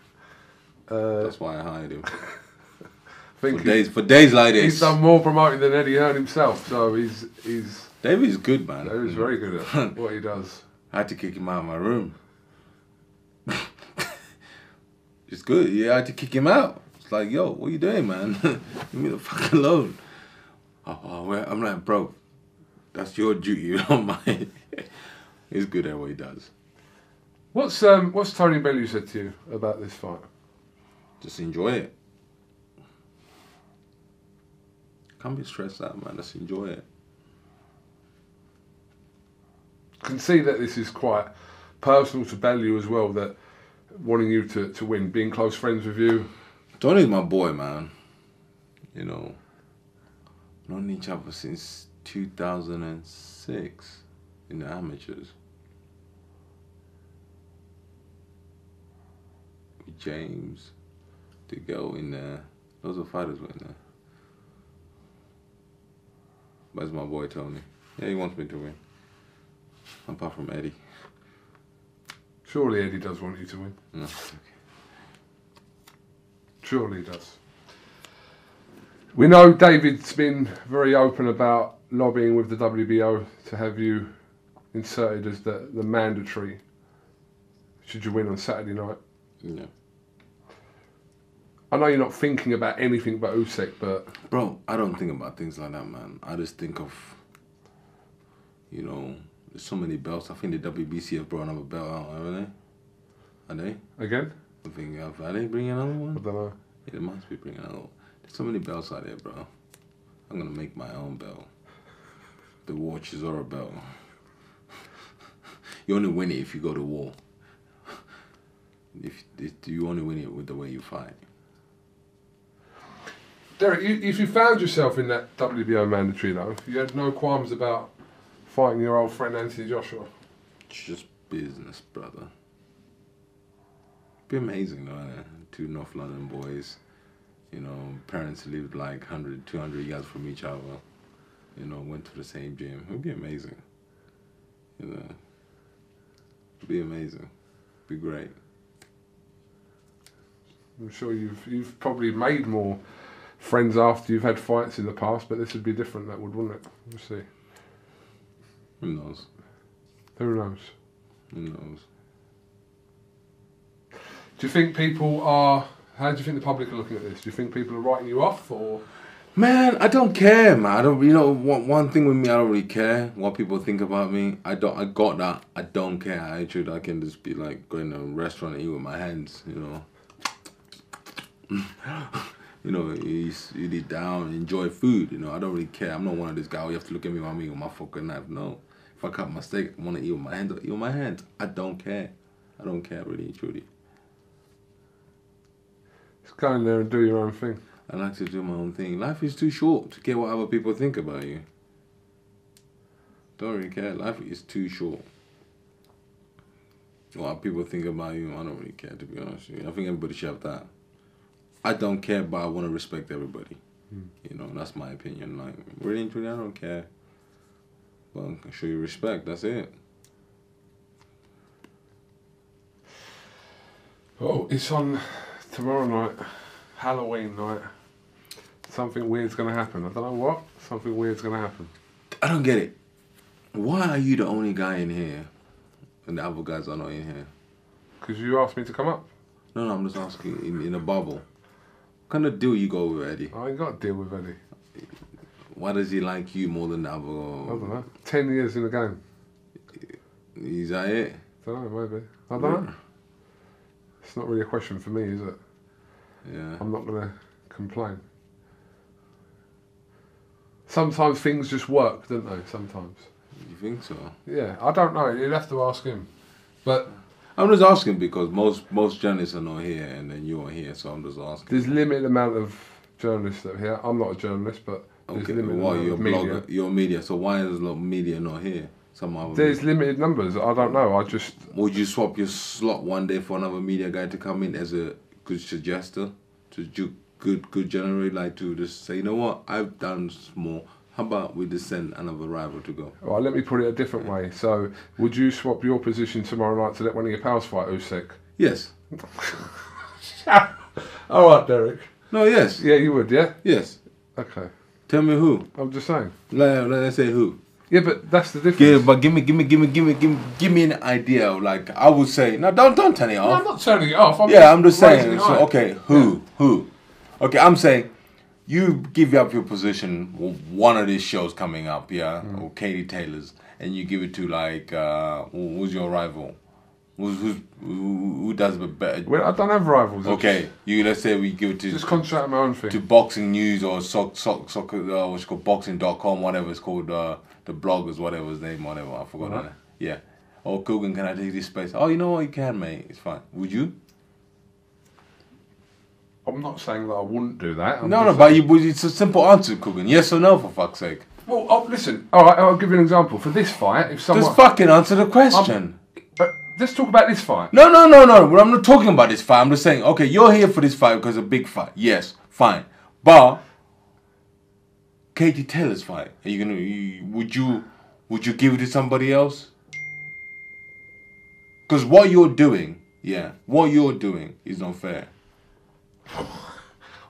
Uh, 0.88 1.22
That's 1.22 1.40
why 1.40 1.58
I 1.58 1.62
hired 1.62 1.92
him. 1.92 2.04
For 3.38 3.52
days, 3.52 3.88
for 3.88 4.02
days 4.02 4.34
like 4.34 4.52
this. 4.52 4.64
he's 4.64 4.80
done 4.80 5.00
more 5.00 5.18
promoting 5.18 5.60
than 5.60 5.72
Eddie 5.72 5.96
Hearn 5.96 6.14
himself, 6.14 6.68
so 6.68 6.92
he's 6.92 7.24
he's 7.42 7.86
David's 8.02 8.36
good, 8.36 8.68
man. 8.68 8.86
David's 8.86 9.14
very 9.14 9.38
good 9.38 9.62
at 9.62 9.96
what 9.96 10.12
he 10.12 10.20
does. 10.20 10.62
I 10.92 10.98
had 10.98 11.08
to 11.08 11.14
kick 11.14 11.36
him 11.36 11.48
out 11.48 11.60
of 11.60 11.64
my 11.64 11.76
room. 11.76 12.14
it's 15.26 15.40
good. 15.40 15.70
Yeah, 15.70 15.92
I 15.92 15.96
had 15.96 16.06
to 16.06 16.12
kick 16.12 16.34
him 16.34 16.46
out. 16.46 16.82
It's 17.00 17.10
like, 17.10 17.30
yo, 17.30 17.52
what 17.52 17.68
are 17.68 17.70
you 17.70 17.78
doing, 17.78 18.08
man? 18.08 18.36
Leave 18.42 18.92
me 18.92 19.08
the 19.08 19.18
fuck 19.18 19.50
alone. 19.54 19.96
Oh, 20.86 20.98
oh, 21.04 21.22
well, 21.24 21.44
I'm 21.46 21.62
like, 21.62 21.84
bro, 21.84 22.14
that's 22.92 23.16
your 23.18 23.34
duty, 23.34 23.82
not 23.90 24.04
mine. 24.26 24.52
He's 25.50 25.66
good 25.66 25.86
at 25.86 25.98
what 25.98 26.10
he 26.10 26.14
does. 26.14 26.50
What's 27.52 27.82
um 27.82 28.12
what's 28.12 28.32
Tony 28.32 28.60
Bellew 28.60 28.86
said 28.86 29.08
to 29.08 29.18
you 29.18 29.32
about 29.52 29.80
this 29.80 29.92
fight? 29.92 30.20
Just 31.20 31.40
enjoy 31.40 31.72
it. 31.72 31.94
Can't 35.20 35.36
be 35.36 35.44
stressed 35.44 35.82
out, 35.82 36.02
man. 36.04 36.16
Just 36.16 36.36
enjoy 36.36 36.66
it. 36.66 36.84
can 40.10 40.18
see 40.18 40.40
that 40.40 40.58
this 40.58 40.76
is 40.76 40.90
quite 40.90 41.26
personal 41.80 42.26
to 42.26 42.36
Bellew 42.36 42.76
as 42.76 42.86
well. 42.86 43.08
That 43.12 43.36
wanting 44.00 44.30
you 44.30 44.46
to, 44.48 44.72
to 44.72 44.84
win, 44.84 45.10
being 45.10 45.30
close 45.30 45.54
friends 45.54 45.86
with 45.86 45.98
you. 45.98 46.28
Tony's 46.78 47.06
my 47.06 47.20
boy, 47.20 47.52
man. 47.52 47.90
You 48.94 49.04
know, 49.04 49.34
known 50.70 50.90
each 50.90 51.08
other 51.08 51.32
since 51.32 51.88
2006 52.04 53.96
in 54.48 54.58
the 54.60 54.66
amateurs. 54.66 55.32
With 59.84 59.98
James, 59.98 60.70
the 61.48 61.56
girl 61.56 61.96
in 61.96 62.12
there. 62.12 62.44
Those 62.82 62.98
are 62.98 63.04
fighters 63.04 63.38
in 63.38 63.46
there. 63.58 63.74
But 66.74 66.84
it's 66.84 66.92
my 66.92 67.04
boy 67.04 67.26
Tony. 67.26 67.60
Yeah, 67.98 68.08
he 68.08 68.14
wants 68.14 68.38
me 68.38 68.44
to 68.46 68.58
win. 68.58 68.74
Apart 70.06 70.34
from 70.34 70.50
Eddie. 70.52 70.72
Surely 72.46 72.82
Eddie 72.82 72.98
does 72.98 73.20
want 73.20 73.38
you 73.38 73.46
to 73.46 73.58
win. 73.58 73.74
No. 73.92 74.06
Surely 76.62 76.98
he 76.98 77.04
does. 77.04 77.36
We 79.14 79.26
know 79.26 79.52
David's 79.52 80.12
been 80.12 80.48
very 80.68 80.94
open 80.94 81.28
about 81.28 81.78
lobbying 81.90 82.36
with 82.36 82.48
the 82.48 82.56
WBO 82.56 83.24
to 83.46 83.56
have 83.56 83.78
you 83.78 84.08
inserted 84.74 85.26
as 85.26 85.42
the, 85.42 85.68
the 85.74 85.82
mandatory 85.82 86.60
should 87.84 88.04
you 88.04 88.12
win 88.12 88.28
on 88.28 88.36
Saturday 88.36 88.72
night. 88.72 88.96
Yeah. 89.42 89.66
I 91.72 91.76
know 91.76 91.86
you're 91.86 91.98
not 91.98 92.14
thinking 92.14 92.52
about 92.52 92.80
anything 92.80 93.18
but 93.18 93.34
Usyk, 93.34 93.72
but 93.80 94.08
Bro, 94.30 94.60
I 94.68 94.76
don't 94.76 94.94
think 94.96 95.10
about 95.10 95.36
things 95.36 95.58
like 95.58 95.72
that, 95.72 95.86
man. 95.86 96.20
I 96.22 96.36
just 96.36 96.56
think 96.56 96.80
of, 96.80 96.92
you 98.70 98.82
know, 98.82 99.16
there's 99.50 99.64
so 99.64 99.74
many 99.76 99.96
belts. 99.96 100.30
I 100.30 100.34
think 100.34 100.60
the 100.60 100.70
WBC 100.70 101.18
have 101.18 101.28
brought 101.28 101.42
another 101.42 101.60
belt 101.60 101.90
out, 101.90 102.12
haven't 102.12 102.34
they? 102.34 103.52
Are 103.52 103.56
they? 103.56 103.76
again, 104.04 104.32
I 104.64 104.68
think, 104.68 104.96
have- 104.98 105.20
are 105.20 105.32
they 105.32 105.46
bringing 105.46 105.72
another 105.72 105.92
I 105.92 105.96
one? 105.96 106.14
don't 106.14 106.24
know. 106.26 106.52
Yeah, 106.86 106.92
they 106.94 106.98
must 107.00 107.28
be 107.28 107.36
bringing 107.36 107.60
another 107.60 107.78
one. 107.78 107.88
So 108.32 108.44
many 108.44 108.58
belts 108.58 108.92
out 108.92 109.04
there, 109.04 109.16
bro. 109.16 109.46
I'm 110.30 110.38
gonna 110.38 110.50
make 110.50 110.76
my 110.76 110.92
own 110.94 111.16
belt. 111.16 111.46
The 112.66 112.74
War 112.74 112.98
Chisora 112.98 113.48
belt. 113.48 113.72
you 115.86 115.96
only 115.96 116.08
win 116.08 116.30
it 116.30 116.38
if 116.38 116.54
you 116.54 116.60
go 116.60 116.72
to 116.72 116.82
war. 116.82 117.12
If, 119.02 119.24
if 119.38 119.52
you 119.66 119.88
only 119.88 120.02
win 120.02 120.18
it 120.18 120.32
with 120.32 120.46
the 120.46 120.54
way 120.54 120.70
you 120.70 120.80
fight. 120.80 121.14
Derek, 123.58 123.82
you, 123.82 124.00
if 124.02 124.18
you 124.18 124.26
found 124.26 124.60
yourself 124.60 124.98
in 124.98 125.08
that 125.08 125.36
WBO 125.36 125.88
mandatory 125.88 126.32
though, 126.32 126.56
you 126.66 126.78
had 126.78 126.94
no 126.94 127.12
qualms 127.12 127.52
about 127.52 127.90
fighting 128.46 128.80
your 128.80 128.96
old 128.96 129.12
friend 129.12 129.36
Anthony 129.36 129.68
Joshua. 129.68 130.06
It's 130.68 130.82
just 130.82 131.04
business, 131.28 131.80
brother. 131.80 132.28
Be 134.28 134.36
amazing, 134.36 134.84
though. 134.86 135.08
Two 135.50 135.66
North 135.66 135.94
London 135.96 136.26
boys, 136.26 136.76
you 137.52 137.60
know, 137.60 137.94
parents 138.06 138.46
lived 138.46 138.74
like 138.74 139.00
100, 139.00 139.46
200 139.46 139.86
yards 139.86 140.06
from 140.06 140.28
each 140.28 140.44
other, 140.44 140.78
you 141.56 141.66
know, 141.66 141.80
went 141.80 142.04
to 142.06 142.16
the 142.16 142.24
same 142.24 142.56
gym. 142.56 142.86
It 142.88 142.92
would 142.92 143.02
be 143.02 143.10
amazing. 143.10 143.56
You 144.78 144.86
know, 144.86 145.02
It'd 146.60 146.68
be 146.68 146.80
amazing. 146.82 147.28
Be 147.88 147.96
great. 147.96 148.28
I'm 150.78 150.90
sure 150.90 151.12
you've 151.12 151.46
you've 151.46 151.78
probably 151.80 152.10
made 152.10 152.46
more 152.46 152.78
friends 153.38 153.78
after 153.78 154.12
you've 154.12 154.22
had 154.22 154.38
fights 154.38 154.78
in 154.78 154.84
the 154.84 154.92
past, 154.92 155.28
but 155.28 155.38
this 155.38 155.54
would 155.54 155.64
be 155.64 155.72
different. 155.72 156.06
That 156.06 156.20
would, 156.20 156.34
wouldn't 156.34 156.56
it? 156.56 156.70
We'll 156.90 156.98
see. 156.98 157.24
Who 158.80 158.88
knows? 158.88 159.26
Who 160.18 160.34
knows? 160.34 160.58
Who 161.34 161.40
knows? 161.40 161.78
Do 164.38 164.46
you 164.46 164.48
think 164.48 164.76
people 164.76 165.22
are? 165.22 165.66
How 166.00 166.10
do 166.12 166.16
you 166.16 166.24
think 166.24 166.38
the 166.38 166.44
public 166.44 166.72
are 166.72 166.76
looking 166.76 166.96
at 166.96 167.02
this? 167.02 167.20
Do 167.20 167.28
you 167.28 167.36
think 167.36 167.52
people 167.52 167.76
are 167.76 167.80
writing 167.80 168.08
you 168.08 168.22
off, 168.22 168.50
or 168.50 168.80
Man, 169.36 169.76
I 169.76 169.88
don't 169.88 170.14
care, 170.14 170.56
man. 170.56 170.78
I 170.78 170.80
don't. 170.80 171.02
You 171.02 171.12
know, 171.12 171.28
one 171.28 171.68
one 171.68 171.90
thing 171.90 172.06
with 172.06 172.16
me, 172.16 172.30
I 172.30 172.38
don't 172.38 172.48
really 172.48 172.62
care 172.62 173.08
what 173.16 173.34
people 173.34 173.58
think 173.58 173.82
about 173.82 174.10
me. 174.10 174.38
I 174.42 174.54
don't. 174.54 174.78
I 174.78 174.86
got 174.86 175.18
that. 175.18 175.44
I 175.54 175.60
don't 175.60 176.00
care. 176.00 176.18
I 176.18 176.40
actually, 176.40 176.72
I 176.72 176.78
can 176.78 177.02
just 177.02 177.22
be 177.22 177.34
like 177.34 177.68
going 177.68 177.90
to 177.90 177.96
a 177.96 178.00
restaurant 178.00 178.54
and 178.54 178.64
eat 178.64 178.68
with 178.68 178.80
my 178.80 178.96
hands. 178.96 179.42
You 179.46 179.56
know. 179.56 179.84
you 182.64 182.70
know, 182.70 182.94
eat, 182.94 183.52
eat 183.54 183.74
it 183.74 183.88
down, 183.88 184.32
enjoy 184.32 184.70
food. 184.70 185.12
You 185.12 185.18
know, 185.18 185.32
I 185.32 185.38
don't 185.38 185.52
really 185.52 185.66
care. 185.66 185.92
I'm 185.92 186.06
not 186.06 186.14
one 186.14 186.30
of 186.30 186.36
these 186.36 186.48
guys. 186.48 186.68
You 186.68 186.74
have 186.74 186.86
to 186.86 186.94
look 186.94 187.04
at 187.04 187.12
me 187.12 187.20
while 187.20 187.32
I'm 187.32 187.40
eating 187.40 187.50
with 187.50 187.60
my 187.60 187.68
fucking 187.68 188.06
knife. 188.06 188.26
No. 188.26 188.58
If 188.96 189.04
I 189.04 189.10
cut 189.10 189.30
my 189.30 189.40
steak, 189.40 189.72
I 189.78 189.82
want 189.82 189.98
to 189.98 190.02
eat 190.02 190.12
with 190.12 190.20
my 190.20 190.34
hands. 190.34 190.50
I'll 190.50 190.58
Eat 190.60 190.70
with 190.70 190.78
my 190.78 190.92
hands. 190.92 191.24
I 191.38 191.44
don't 191.44 191.76
care. 191.76 192.10
I 192.58 192.64
don't 192.64 192.80
care 192.80 193.02
really, 193.04 193.32
truly. 193.32 193.64
Just 196.30 196.40
go 196.40 196.54
in 196.54 196.64
there 196.64 196.80
and 196.80 196.90
do 196.90 197.04
your 197.04 197.18
own 197.18 197.32
thing? 197.32 197.60
I 197.90 197.96
like 197.96 198.14
to 198.16 198.24
do 198.24 198.42
my 198.42 198.54
own 198.54 198.72
thing. 198.72 199.00
Life 199.00 199.22
is 199.22 199.34
too 199.34 199.50
short 199.50 199.90
to 199.92 200.00
care 200.00 200.16
what 200.16 200.30
other 200.30 200.46
people 200.46 200.72
think 200.74 200.96
about 200.96 201.26
you. 201.26 201.42
Don't 203.38 203.56
really 203.56 203.70
care. 203.70 203.94
Life 203.94 204.20
is 204.20 204.42
too 204.42 204.68
short. 204.68 205.00
What 207.14 207.42
people 207.42 207.64
think 207.64 207.86
about 207.86 208.14
you, 208.14 208.32
I 208.32 208.36
don't 208.36 208.58
really 208.58 208.72
care 208.72 208.90
to 208.90 209.04
be 209.04 209.18
honest 209.18 209.50
with 209.50 209.62
you. 209.62 209.68
I 209.68 209.72
think 209.72 209.88
everybody 209.88 210.14
should 210.14 210.28
have 210.28 210.42
that. 210.42 210.66
I 211.64 211.72
don't 211.72 212.00
care, 212.00 212.22
but 212.22 212.36
I 212.36 212.46
want 212.46 212.66
to 212.66 212.72
respect 212.72 213.10
everybody. 213.10 213.56
Hmm. 213.92 214.02
You 214.30 214.38
know, 214.38 214.48
that's 214.54 214.76
my 214.76 214.92
opinion. 214.92 215.36
Like, 215.36 215.54
really 215.80 216.02
and 216.02 216.12
truly, 216.12 216.28
I 216.28 216.36
don't 216.36 216.52
care. 216.52 216.86
But 218.14 218.22
I 218.22 218.34
can 218.40 218.52
show 218.52 218.66
you 218.66 218.78
respect. 218.78 219.26
That's 219.26 219.42
it. 219.42 219.72
Oh, 224.20 224.46
it's 224.50 224.70
on 224.70 225.00
tomorrow 225.60 225.84
night, 225.84 226.16
Halloween 226.76 227.36
night. 227.36 227.60
Something 228.70 229.06
weird's 229.10 229.36
to 229.36 229.44
happen. 229.44 229.84
I 229.84 229.90
don't 229.90 230.02
know 230.02 230.12
what. 230.12 230.42
Something 230.60 230.96
weird's 230.96 231.20
to 231.20 231.30
happen. 231.30 231.68
I 232.22 232.28
don't 232.28 232.42
get 232.42 232.56
it. 232.56 232.76
Why 233.52 233.88
are 233.88 233.98
you 233.98 234.16
the 234.16 234.26
only 234.26 234.54
guy 234.54 234.76
in 234.76 234.88
here, 234.88 235.26
and 236.06 236.16
the 236.16 236.24
other 236.24 236.42
guys 236.42 236.66
are 236.66 236.76
not 236.76 236.90
in 236.92 237.04
here? 237.04 237.26
Because 238.00 238.18
you 238.18 238.40
asked 238.40 238.56
me 238.56 238.64
to 238.64 238.72
come 238.72 238.88
up. 238.88 239.04
No, 239.54 239.66
no, 239.66 239.74
I'm 239.74 239.84
just 239.84 239.98
asking 239.98 240.46
in, 240.46 240.62
in 240.62 240.74
a 240.74 240.78
bubble. 240.78 241.14
What 241.16 242.08
kind 242.08 242.24
of 242.24 242.38
deal 242.38 242.56
you 242.56 242.68
go 242.68 242.86
with 242.86 243.08
Eddie? 243.08 243.30
I 243.34 243.50
ain't 243.50 243.58
got 243.58 243.80
to 243.80 243.86
deal 243.86 243.96
with 243.96 244.14
Eddie. 244.14 244.36
Why 245.56 245.72
does 245.72 245.90
he 245.90 246.00
like 246.00 246.34
you 246.34 246.48
more 246.48 246.68
than 246.68 246.84
the 246.84 246.90
other? 246.90 247.00
I 247.00 247.48
don't 247.48 247.68
know. 247.68 247.84
Ten 248.06 248.32
years 248.32 248.56
in 248.56 248.62
the 248.62 248.70
game. 248.70 249.02
Is 250.36 250.70
that 250.70 250.88
it? 250.88 251.16
don't 251.44 251.70
know, 251.70 251.80
maybe. 251.80 252.04
I 252.30 252.38
don't 252.38 252.64
know. 252.64 252.74
It's 254.02 254.16
not 254.16 254.26
really 254.26 254.40
a 254.40 254.46
question 254.46 254.78
for 254.78 254.88
me, 254.88 255.02
is 255.02 255.20
it? 255.20 255.34
Yeah. 256.32 256.56
I'm 256.60 256.72
not 256.72 256.86
going 256.86 257.02
to 257.02 257.12
complain. 257.48 258.00
Sometimes 260.66 261.18
things 261.20 261.50
just 261.50 261.68
work, 261.68 262.06
don't 262.08 262.28
they? 262.28 262.38
Sometimes. 262.46 262.96
You 263.48 263.56
think 263.56 263.82
so? 263.82 263.96
Yeah, 264.26 264.56
I 264.60 264.70
don't 264.72 264.94
know. 264.94 265.10
You'd 265.10 265.32
have 265.32 265.48
to 265.48 265.62
ask 265.64 265.82
him. 265.84 266.06
But 266.64 266.90
I'm 267.36 267.48
just 267.48 267.62
asking 267.62 267.98
because 267.98 268.30
most 268.30 268.70
most 268.70 269.00
journalists 269.00 269.34
are 269.34 269.40
not 269.40 269.58
here, 269.62 269.84
and 269.84 270.10
then 270.10 270.24
you 270.24 270.44
are 270.46 270.50
here, 270.50 270.74
so 270.74 270.90
I'm 270.92 271.02
just 271.02 271.18
asking. 271.18 271.48
there's 271.48 271.66
limited 271.66 272.04
amount 272.04 272.36
of 272.36 272.54
journalists 272.98 273.42
that 273.42 273.54
are 273.54 273.58
here. 273.58 273.80
I'm 273.82 273.98
not 273.98 274.12
a 274.12 274.14
journalist, 274.14 274.60
but 274.66 274.86
there's 275.08 275.22
Okay, 275.24 275.32
limited 275.32 275.58
well, 275.58 275.70
amount 275.72 275.84
you're 275.86 275.94
of 275.94 276.00
media. 276.00 276.18
blogger, 276.20 276.48
you're 276.48 276.70
media. 276.70 277.02
So 277.02 277.16
why 277.16 277.40
is 277.40 277.58
a 277.58 277.62
lot 277.64 277.72
of 277.72 277.78
media 277.80 278.20
not 278.20 278.42
here? 278.42 278.68
Some 278.92 279.16
other. 279.16 279.34
There's 279.34 279.62
limited 279.62 279.98
numbers. 279.98 280.36
I 280.36 280.52
don't 280.54 280.72
know. 280.72 280.96
I 280.96 281.04
just 281.04 281.34
Would 281.54 281.74
you 281.74 281.86
swap 281.86 282.18
your 282.18 282.26
slot 282.26 282.82
one 282.84 283.06
day 283.06 283.20
for 283.20 283.38
another 283.38 283.60
media 283.60 283.88
guy 283.90 284.06
to 284.06 284.18
come 284.18 284.42
in 284.42 284.54
as 284.54 284.72
a 284.74 284.94
good 285.30 285.38
suggester, 285.38 286.12
to 286.50 286.64
do 286.64 286.92
good 287.20 287.48
good 287.52 287.68
generally 287.68 288.10
like 288.10 288.34
to 288.34 288.56
just 288.56 288.84
say, 288.84 288.96
you 288.96 289.02
know 289.04 289.14
what, 289.14 289.42
I've 289.46 289.78
done 289.78 290.10
more. 290.34 290.64
How 290.96 291.04
about 291.04 291.36
we 291.36 291.46
just 291.46 291.68
send 291.68 291.92
another 291.96 292.26
rival 292.26 292.60
to 292.62 292.72
go? 292.72 292.92
well, 293.00 293.20
let 293.20 293.32
me 293.32 293.40
put 293.40 293.60
it 293.60 293.68
a 293.68 293.72
different 293.72 294.06
way. 294.06 294.32
So, 294.32 294.72
would 294.98 295.14
you 295.14 295.30
swap 295.30 295.62
your 295.62 295.78
position 295.78 296.24
tomorrow 296.24 296.66
night 296.66 296.76
to 296.78 296.82
let 296.82 296.96
one 296.96 297.04
of 297.04 297.12
your 297.12 297.20
pals 297.20 297.46
fight 297.46 297.68
Usyk? 297.68 298.10
Yes. 298.38 298.72
All 301.08 301.28
right, 301.28 301.46
Derek. 301.46 301.78
No. 302.10 302.24
Yes. 302.24 302.60
Yeah, 302.60 302.74
you 302.74 302.92
would. 302.92 303.10
Yeah. 303.10 303.34
Yes. 303.44 303.78
Okay. 304.18 304.48
Tell 304.88 305.02
me 305.02 305.14
who. 305.14 305.46
I'm 305.56 305.70
just 305.70 305.86
saying. 305.86 306.10
Let, 306.32 306.68
let's 306.68 306.96
say 306.96 307.06
who. 307.06 307.38
Yeah, 307.70 307.80
but 307.80 308.10
that's 308.10 308.32
the 308.32 308.40
difference. 308.40 308.60
Yeah, 308.60 308.78
but 308.84 309.00
give 309.00 309.12
me, 309.12 309.20
give 309.20 309.36
me, 309.36 309.44
give 309.44 309.60
me, 309.60 309.66
give 309.68 309.84
me, 309.84 309.94
give 309.94 310.10
me, 310.10 310.18
give 310.38 310.52
me 310.52 310.62
an 310.64 310.82
idea. 310.82 311.30
Of 311.30 311.42
like 311.42 311.70
I 311.70 311.88
would 311.88 312.08
say, 312.08 312.36
no, 312.36 312.50
don't, 312.50 312.74
don't 312.74 312.96
turn 312.96 313.10
it 313.10 313.14
No, 313.14 313.30
I'm 313.32 313.44
not 313.44 313.60
turning 313.60 313.90
it 313.90 313.94
off. 313.94 314.20
I'm 314.20 314.28
yeah, 314.28 314.52
I'm 314.52 314.62
just 314.62 314.80
saying. 314.80 315.18
So, 315.20 315.38
okay, 315.44 315.76
who, 315.86 316.22
who? 316.38 316.68
Okay, 317.20 317.38
I'm 317.38 317.54
saying, 317.54 317.90
you 318.46 318.82
give 318.92 319.14
up 319.14 319.32
your 319.32 319.42
position. 319.42 320.06
One 320.50 320.76
of 320.76 320.88
these 320.88 321.02
shows 321.02 321.32
coming 321.32 321.68
up, 321.68 321.92
yeah, 321.92 322.22
Mm. 322.24 322.42
or 322.42 322.50
Katie 322.50 322.84
Taylor's, 322.84 323.34
and 323.60 323.76
you 323.76 323.84
give 323.84 324.02
it 324.02 324.14
to 324.14 324.26
like, 324.26 324.72
uh, 324.72 325.24
who's 325.26 325.72
your 325.72 325.90
rival? 325.90 326.34
Who's, 326.96 327.18
who's 327.20 327.36
who, 327.60 328.24
who 328.24 328.34
does 328.34 328.56
it 328.56 328.78
better? 328.78 329.04
Well, 329.08 329.24
I 329.24 329.32
don't 329.32 329.48
have 329.48 329.66
rivals. 329.66 330.06
Okay, 330.06 330.50
you 330.64 330.82
let's 330.82 331.02
say 331.02 331.18
we 331.18 331.30
give 331.30 331.52
it 331.52 331.60
to 331.60 331.70
just 331.70 331.90
on 331.90 332.30
my 332.30 332.38
own 332.38 332.54
thing. 332.54 332.70
to 332.70 332.80
boxing 332.80 333.30
news 333.32 333.62
or 333.62 333.80
soc, 333.80 334.16
soc, 334.16 334.50
soccer, 334.50 334.96
uh, 334.96 335.06
what's 335.06 335.22
it 335.22 335.26
called 335.26 335.44
boxing.com, 335.44 336.20
whatever 336.20 336.50
it's 336.50 336.60
called, 336.60 336.90
uh, 336.90 337.16
the 337.50 337.68
bloggers, 337.68 337.98
whatever 337.98 338.30
his 338.30 338.40
name, 338.40 338.64
whatever 338.64 338.94
I 338.94 339.04
forgot. 339.04 339.44
That. 339.44 339.52
Yeah. 339.78 339.98
Oh, 340.44 340.60
Kugan, 340.60 340.94
can 340.94 341.04
I 341.04 341.14
take 341.14 341.32
this 341.32 341.46
space? 341.46 341.72
Oh, 341.74 341.88
you 341.88 341.96
know 341.96 342.12
what? 342.12 342.20
You 342.20 342.28
can, 342.28 342.58
mate. 342.58 342.86
It's 342.88 342.98
fine. 342.98 343.20
Would 343.32 343.52
you? 343.52 343.74
I'm 346.26 346.40
not 346.40 346.60
saying 346.60 346.86
that 346.86 346.94
I 346.94 347.00
wouldn't 347.00 347.38
do 347.38 347.54
that. 347.54 347.82
I'm 347.82 347.90
No, 347.90 348.04
no, 348.04 348.14
but 348.14 348.34
you, 348.34 348.44
it's 348.56 348.84
a 348.84 348.90
simple 348.90 349.26
answer, 349.26 349.56
Kugan. 349.56 349.88
Yes 349.88 350.12
or 350.12 350.20
no, 350.20 350.38
for 350.38 350.50
fuck's 350.50 350.78
sake. 350.78 351.00
Well, 351.26 351.46
oh, 351.50 351.66
listen. 351.68 352.08
All 352.12 352.24
right, 352.24 352.38
I'll 352.38 352.56
give 352.56 352.70
you 352.70 352.76
an 352.76 352.82
example. 352.82 353.18
For 353.18 353.30
this 353.30 353.50
fight, 353.50 353.90
if 353.90 354.00
someone 354.00 354.24
Just 354.24 354.36
fucking 354.36 354.68
answer 354.68 354.94
the 354.94 355.06
question. 355.06 355.78
Uh, 356.18 356.26
let's 356.58 356.74
talk 356.74 356.88
about 356.88 357.08
this 357.08 357.20
fight. 357.20 357.52
No, 357.52 357.70
no, 357.70 357.88
no, 357.88 358.04
no. 358.04 358.38
I'm 358.38 358.50
not 358.50 358.64
talking 358.64 358.88
about 358.88 359.08
this 359.08 359.22
fight. 359.22 359.40
I'm 359.40 359.50
just 359.50 359.62
saying, 359.62 359.82
okay, 359.82 360.06
you're 360.06 360.32
here 360.32 360.48
for 360.48 360.60
this 360.60 360.74
fight 360.74 360.96
because 360.96 361.16
it's 361.16 361.24
a 361.24 361.28
big 361.28 361.48
fight. 361.48 361.72
Yes, 361.74 362.14
fine. 362.28 362.64
But 363.02 363.42
Katie 365.20 365.44
Taylor's 365.44 365.82
fight, 365.82 366.12
are 366.24 366.30
you 366.30 366.42
gonna? 366.42 366.58
You, 366.58 367.04
would 367.04 367.36
you? 367.36 367.62
Would 368.08 368.24
you 368.24 368.32
give 368.32 368.54
it 368.54 368.56
to 368.56 368.66
somebody 368.66 369.12
else? 369.12 369.50
Because 371.62 371.84
what 371.84 372.08
you're 372.10 372.30
doing, 372.30 372.80
yeah, 373.02 373.32
what 373.44 373.66
you're 373.66 373.92
doing 373.92 374.36
is 374.46 374.60
not 374.60 374.76
fair. 374.76 375.08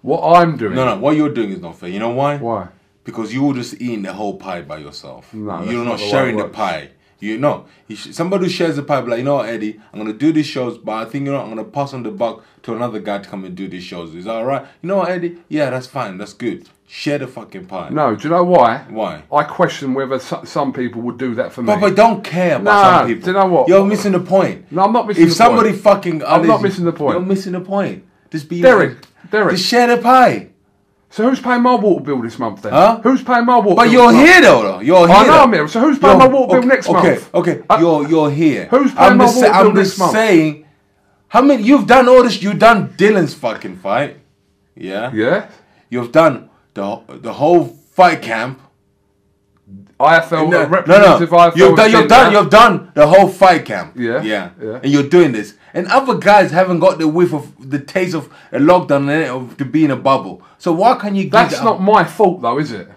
What 0.03 0.39
I'm 0.39 0.57
doing. 0.57 0.75
No, 0.75 0.87
no, 0.87 0.97
what 0.99 1.15
you're 1.15 1.33
doing 1.33 1.53
is 1.53 1.61
not 1.61 1.79
fair. 1.79 1.89
You 1.89 2.01
know 2.01 2.11
why? 2.11 2.39
Why? 2.39 2.71
Because 3.05 3.33
you 3.33 3.45
were 3.45 3.55
just 3.55 3.75
eating 3.75 4.03
the 4.03 4.13
whole 4.13 4.39
pie 4.39 4.63
by 4.63 4.79
yourself. 4.79 5.33
No, 5.33 5.63
you're 5.63 5.85
not 5.85 6.01
sharing 6.01 6.37
the 6.37 6.49
pie. 6.49 6.91
You 7.21 7.39
know, 7.39 7.67
somebody 7.95 8.45
who 8.45 8.51
shares 8.51 8.77
the 8.77 8.83
pie, 8.83 9.01
be 9.03 9.11
like, 9.11 9.19
you 9.19 9.25
know 9.25 9.41
Eddie, 9.41 9.79
I'm 9.93 9.99
gonna 10.01 10.13
do 10.15 10.33
these 10.33 10.47
shows, 10.47 10.79
but 10.79 10.93
I 10.93 11.05
think 11.05 11.27
you 11.27 11.33
know, 11.33 11.41
I'm 11.41 11.51
gonna 11.51 11.65
pass 11.65 11.93
on 11.93 12.03
the 12.03 12.11
buck 12.11 12.45
to 12.63 12.75
another 12.75 12.99
guy 12.99 13.19
to 13.19 13.29
come 13.29 13.45
and 13.45 13.55
do 13.55 13.69
these 13.69 13.83
shows. 13.85 14.15
Is 14.15 14.25
that 14.25 14.33
alright? 14.37 14.63
You 14.83 14.89
know 14.89 14.97
what, 14.99 15.11
Eddie? 15.11 15.39
Yeah, 15.49 15.71
that's 15.71 15.87
fine. 15.87 16.19
That's 16.19 16.33
good. 16.33 16.69
Share 16.87 17.19
the 17.19 17.27
fucking 17.29 17.67
pie. 17.67 17.91
No. 17.91 18.17
Do 18.17 18.25
you 18.25 18.35
know 18.35 18.43
why? 18.43 18.79
Why? 18.89 19.23
I 19.33 19.45
question 19.45 19.95
whether 19.95 20.19
so- 20.19 20.43
some 20.45 20.73
people 20.73 21.03
would 21.03 21.19
do 21.19 21.35
that 21.37 21.53
for 21.53 21.63
me. 21.63 21.67
But, 21.67 21.81
but 21.81 21.95
don't 21.95 22.25
care 22.25 22.57
about 22.57 22.99
some 22.99 23.07
people. 23.07 23.23
do 23.23 23.31
you 23.31 23.37
know 23.37 23.47
what? 23.47 23.69
You're 23.69 23.85
missing 23.87 24.13
the 24.13 24.21
point. 24.21 24.71
No, 24.73 24.83
I'm 24.85 24.93
not 24.93 25.07
missing 25.07 25.23
If 25.23 25.29
the 25.31 25.35
somebody 25.37 25.71
point. 25.71 25.83
fucking, 25.83 26.25
I'm 26.25 26.47
not 26.47 26.63
missing 26.63 26.85
the 26.85 26.93
point. 26.93 27.17
You're 27.19 27.27
missing 27.27 27.53
the 27.53 27.61
point. 27.61 28.05
Just 28.31 28.49
be 28.49 28.61
Derek, 28.61 28.99
Derek. 29.31 29.57
Just 29.57 29.69
share 29.69 29.95
the 29.95 30.03
pie. 30.03 30.50
So 31.13 31.29
who's 31.29 31.41
paying 31.41 31.63
my 31.63 31.75
water 31.75 32.05
bill 32.05 32.23
this 32.23 32.39
month 32.39 32.63
then? 32.63 32.73
Huh? 32.73 33.01
Who's 33.03 33.23
paying 33.23 33.45
my 33.45 33.57
water 33.59 33.75
But 33.75 33.91
bill? 33.91 34.07
But 34.07 34.15
you're 34.15 34.25
here 34.27 34.41
though. 34.41 34.63
though. 34.63 34.81
You're 34.81 35.07
here. 35.09 35.17
I 35.17 35.27
know. 35.27 35.43
I'm 35.43 35.53
here. 35.53 35.67
So 35.69 35.81
who's 35.81 35.99
paying 35.99 36.19
You're- 36.19 36.29
my 36.31 36.35
water 36.35 36.47
bill 36.49 36.59
okay, 36.59 36.69
next 36.69 36.89
okay, 36.89 37.09
month? 37.15 37.35
Okay, 37.35 37.63
Uh, 37.69 37.77
you're 37.81 38.09
you're 38.09 38.31
here. 38.31 38.67
Who's 38.71 38.93
paying 38.95 39.11
I'm 39.13 39.17
my 39.19 39.25
just, 39.25 39.37
water 39.39 39.51
I'm 39.53 39.67
bill 39.67 39.75
just 39.83 39.91
next 39.91 39.99
month? 39.99 40.13
saying. 40.13 40.65
How 41.29 41.43
many? 41.43 41.63
You've 41.65 41.87
done 41.87 42.09
all 42.09 42.23
this. 42.23 42.41
You've 42.43 42.59
done 42.61 42.91
Dillian's 42.97 43.35
fucking 43.35 43.77
fight. 43.79 44.19
Yeah. 44.77 45.11
Yeah. 45.13 45.49
You've 45.89 46.13
done 46.13 46.49
the 46.75 47.01
the 47.09 47.33
whole 47.33 47.65
fight 47.67 48.23
camp. 48.23 48.61
IFL, 49.99 50.49
No, 50.51 50.63
a 50.63 50.69
no, 50.69 50.79
no. 50.79 51.19
IFL. 51.27 51.57
You've 51.57 51.77
done. 51.77 51.91
You've 51.93 52.09
done. 52.09 52.33
You've 52.33 52.51
done 52.51 52.93
the 52.95 53.07
whole 53.07 53.29
fight 53.29 53.65
camp. 53.67 53.93
Yeah, 53.97 54.23
Yeah. 54.23 54.51
yeah. 54.63 54.81
And 54.83 54.91
you're 54.93 55.09
doing 55.09 55.33
this, 55.33 55.55
and 55.75 55.87
other 55.89 56.17
guys 56.17 56.51
haven't 56.51 56.81
got 56.81 56.99
the 56.99 57.09
whiff 57.09 57.33
of 57.33 57.71
the 57.71 57.79
taste 57.79 58.15
of 58.15 58.27
a 58.53 58.59
lockdown 58.59 59.09
and 59.11 59.31
of 59.31 59.57
to 59.59 59.65
be 59.65 59.85
in 59.85 59.91
a 59.91 59.97
bubble. 59.97 60.43
So 60.59 60.73
why 60.73 60.99
can't 60.99 61.17
you? 61.17 61.31
That's 61.31 61.57
that- 61.59 61.65
not 61.65 61.81
my 61.81 62.05
fault 62.05 62.43
though, 62.43 62.59
is 62.59 62.73
it? 62.73 62.89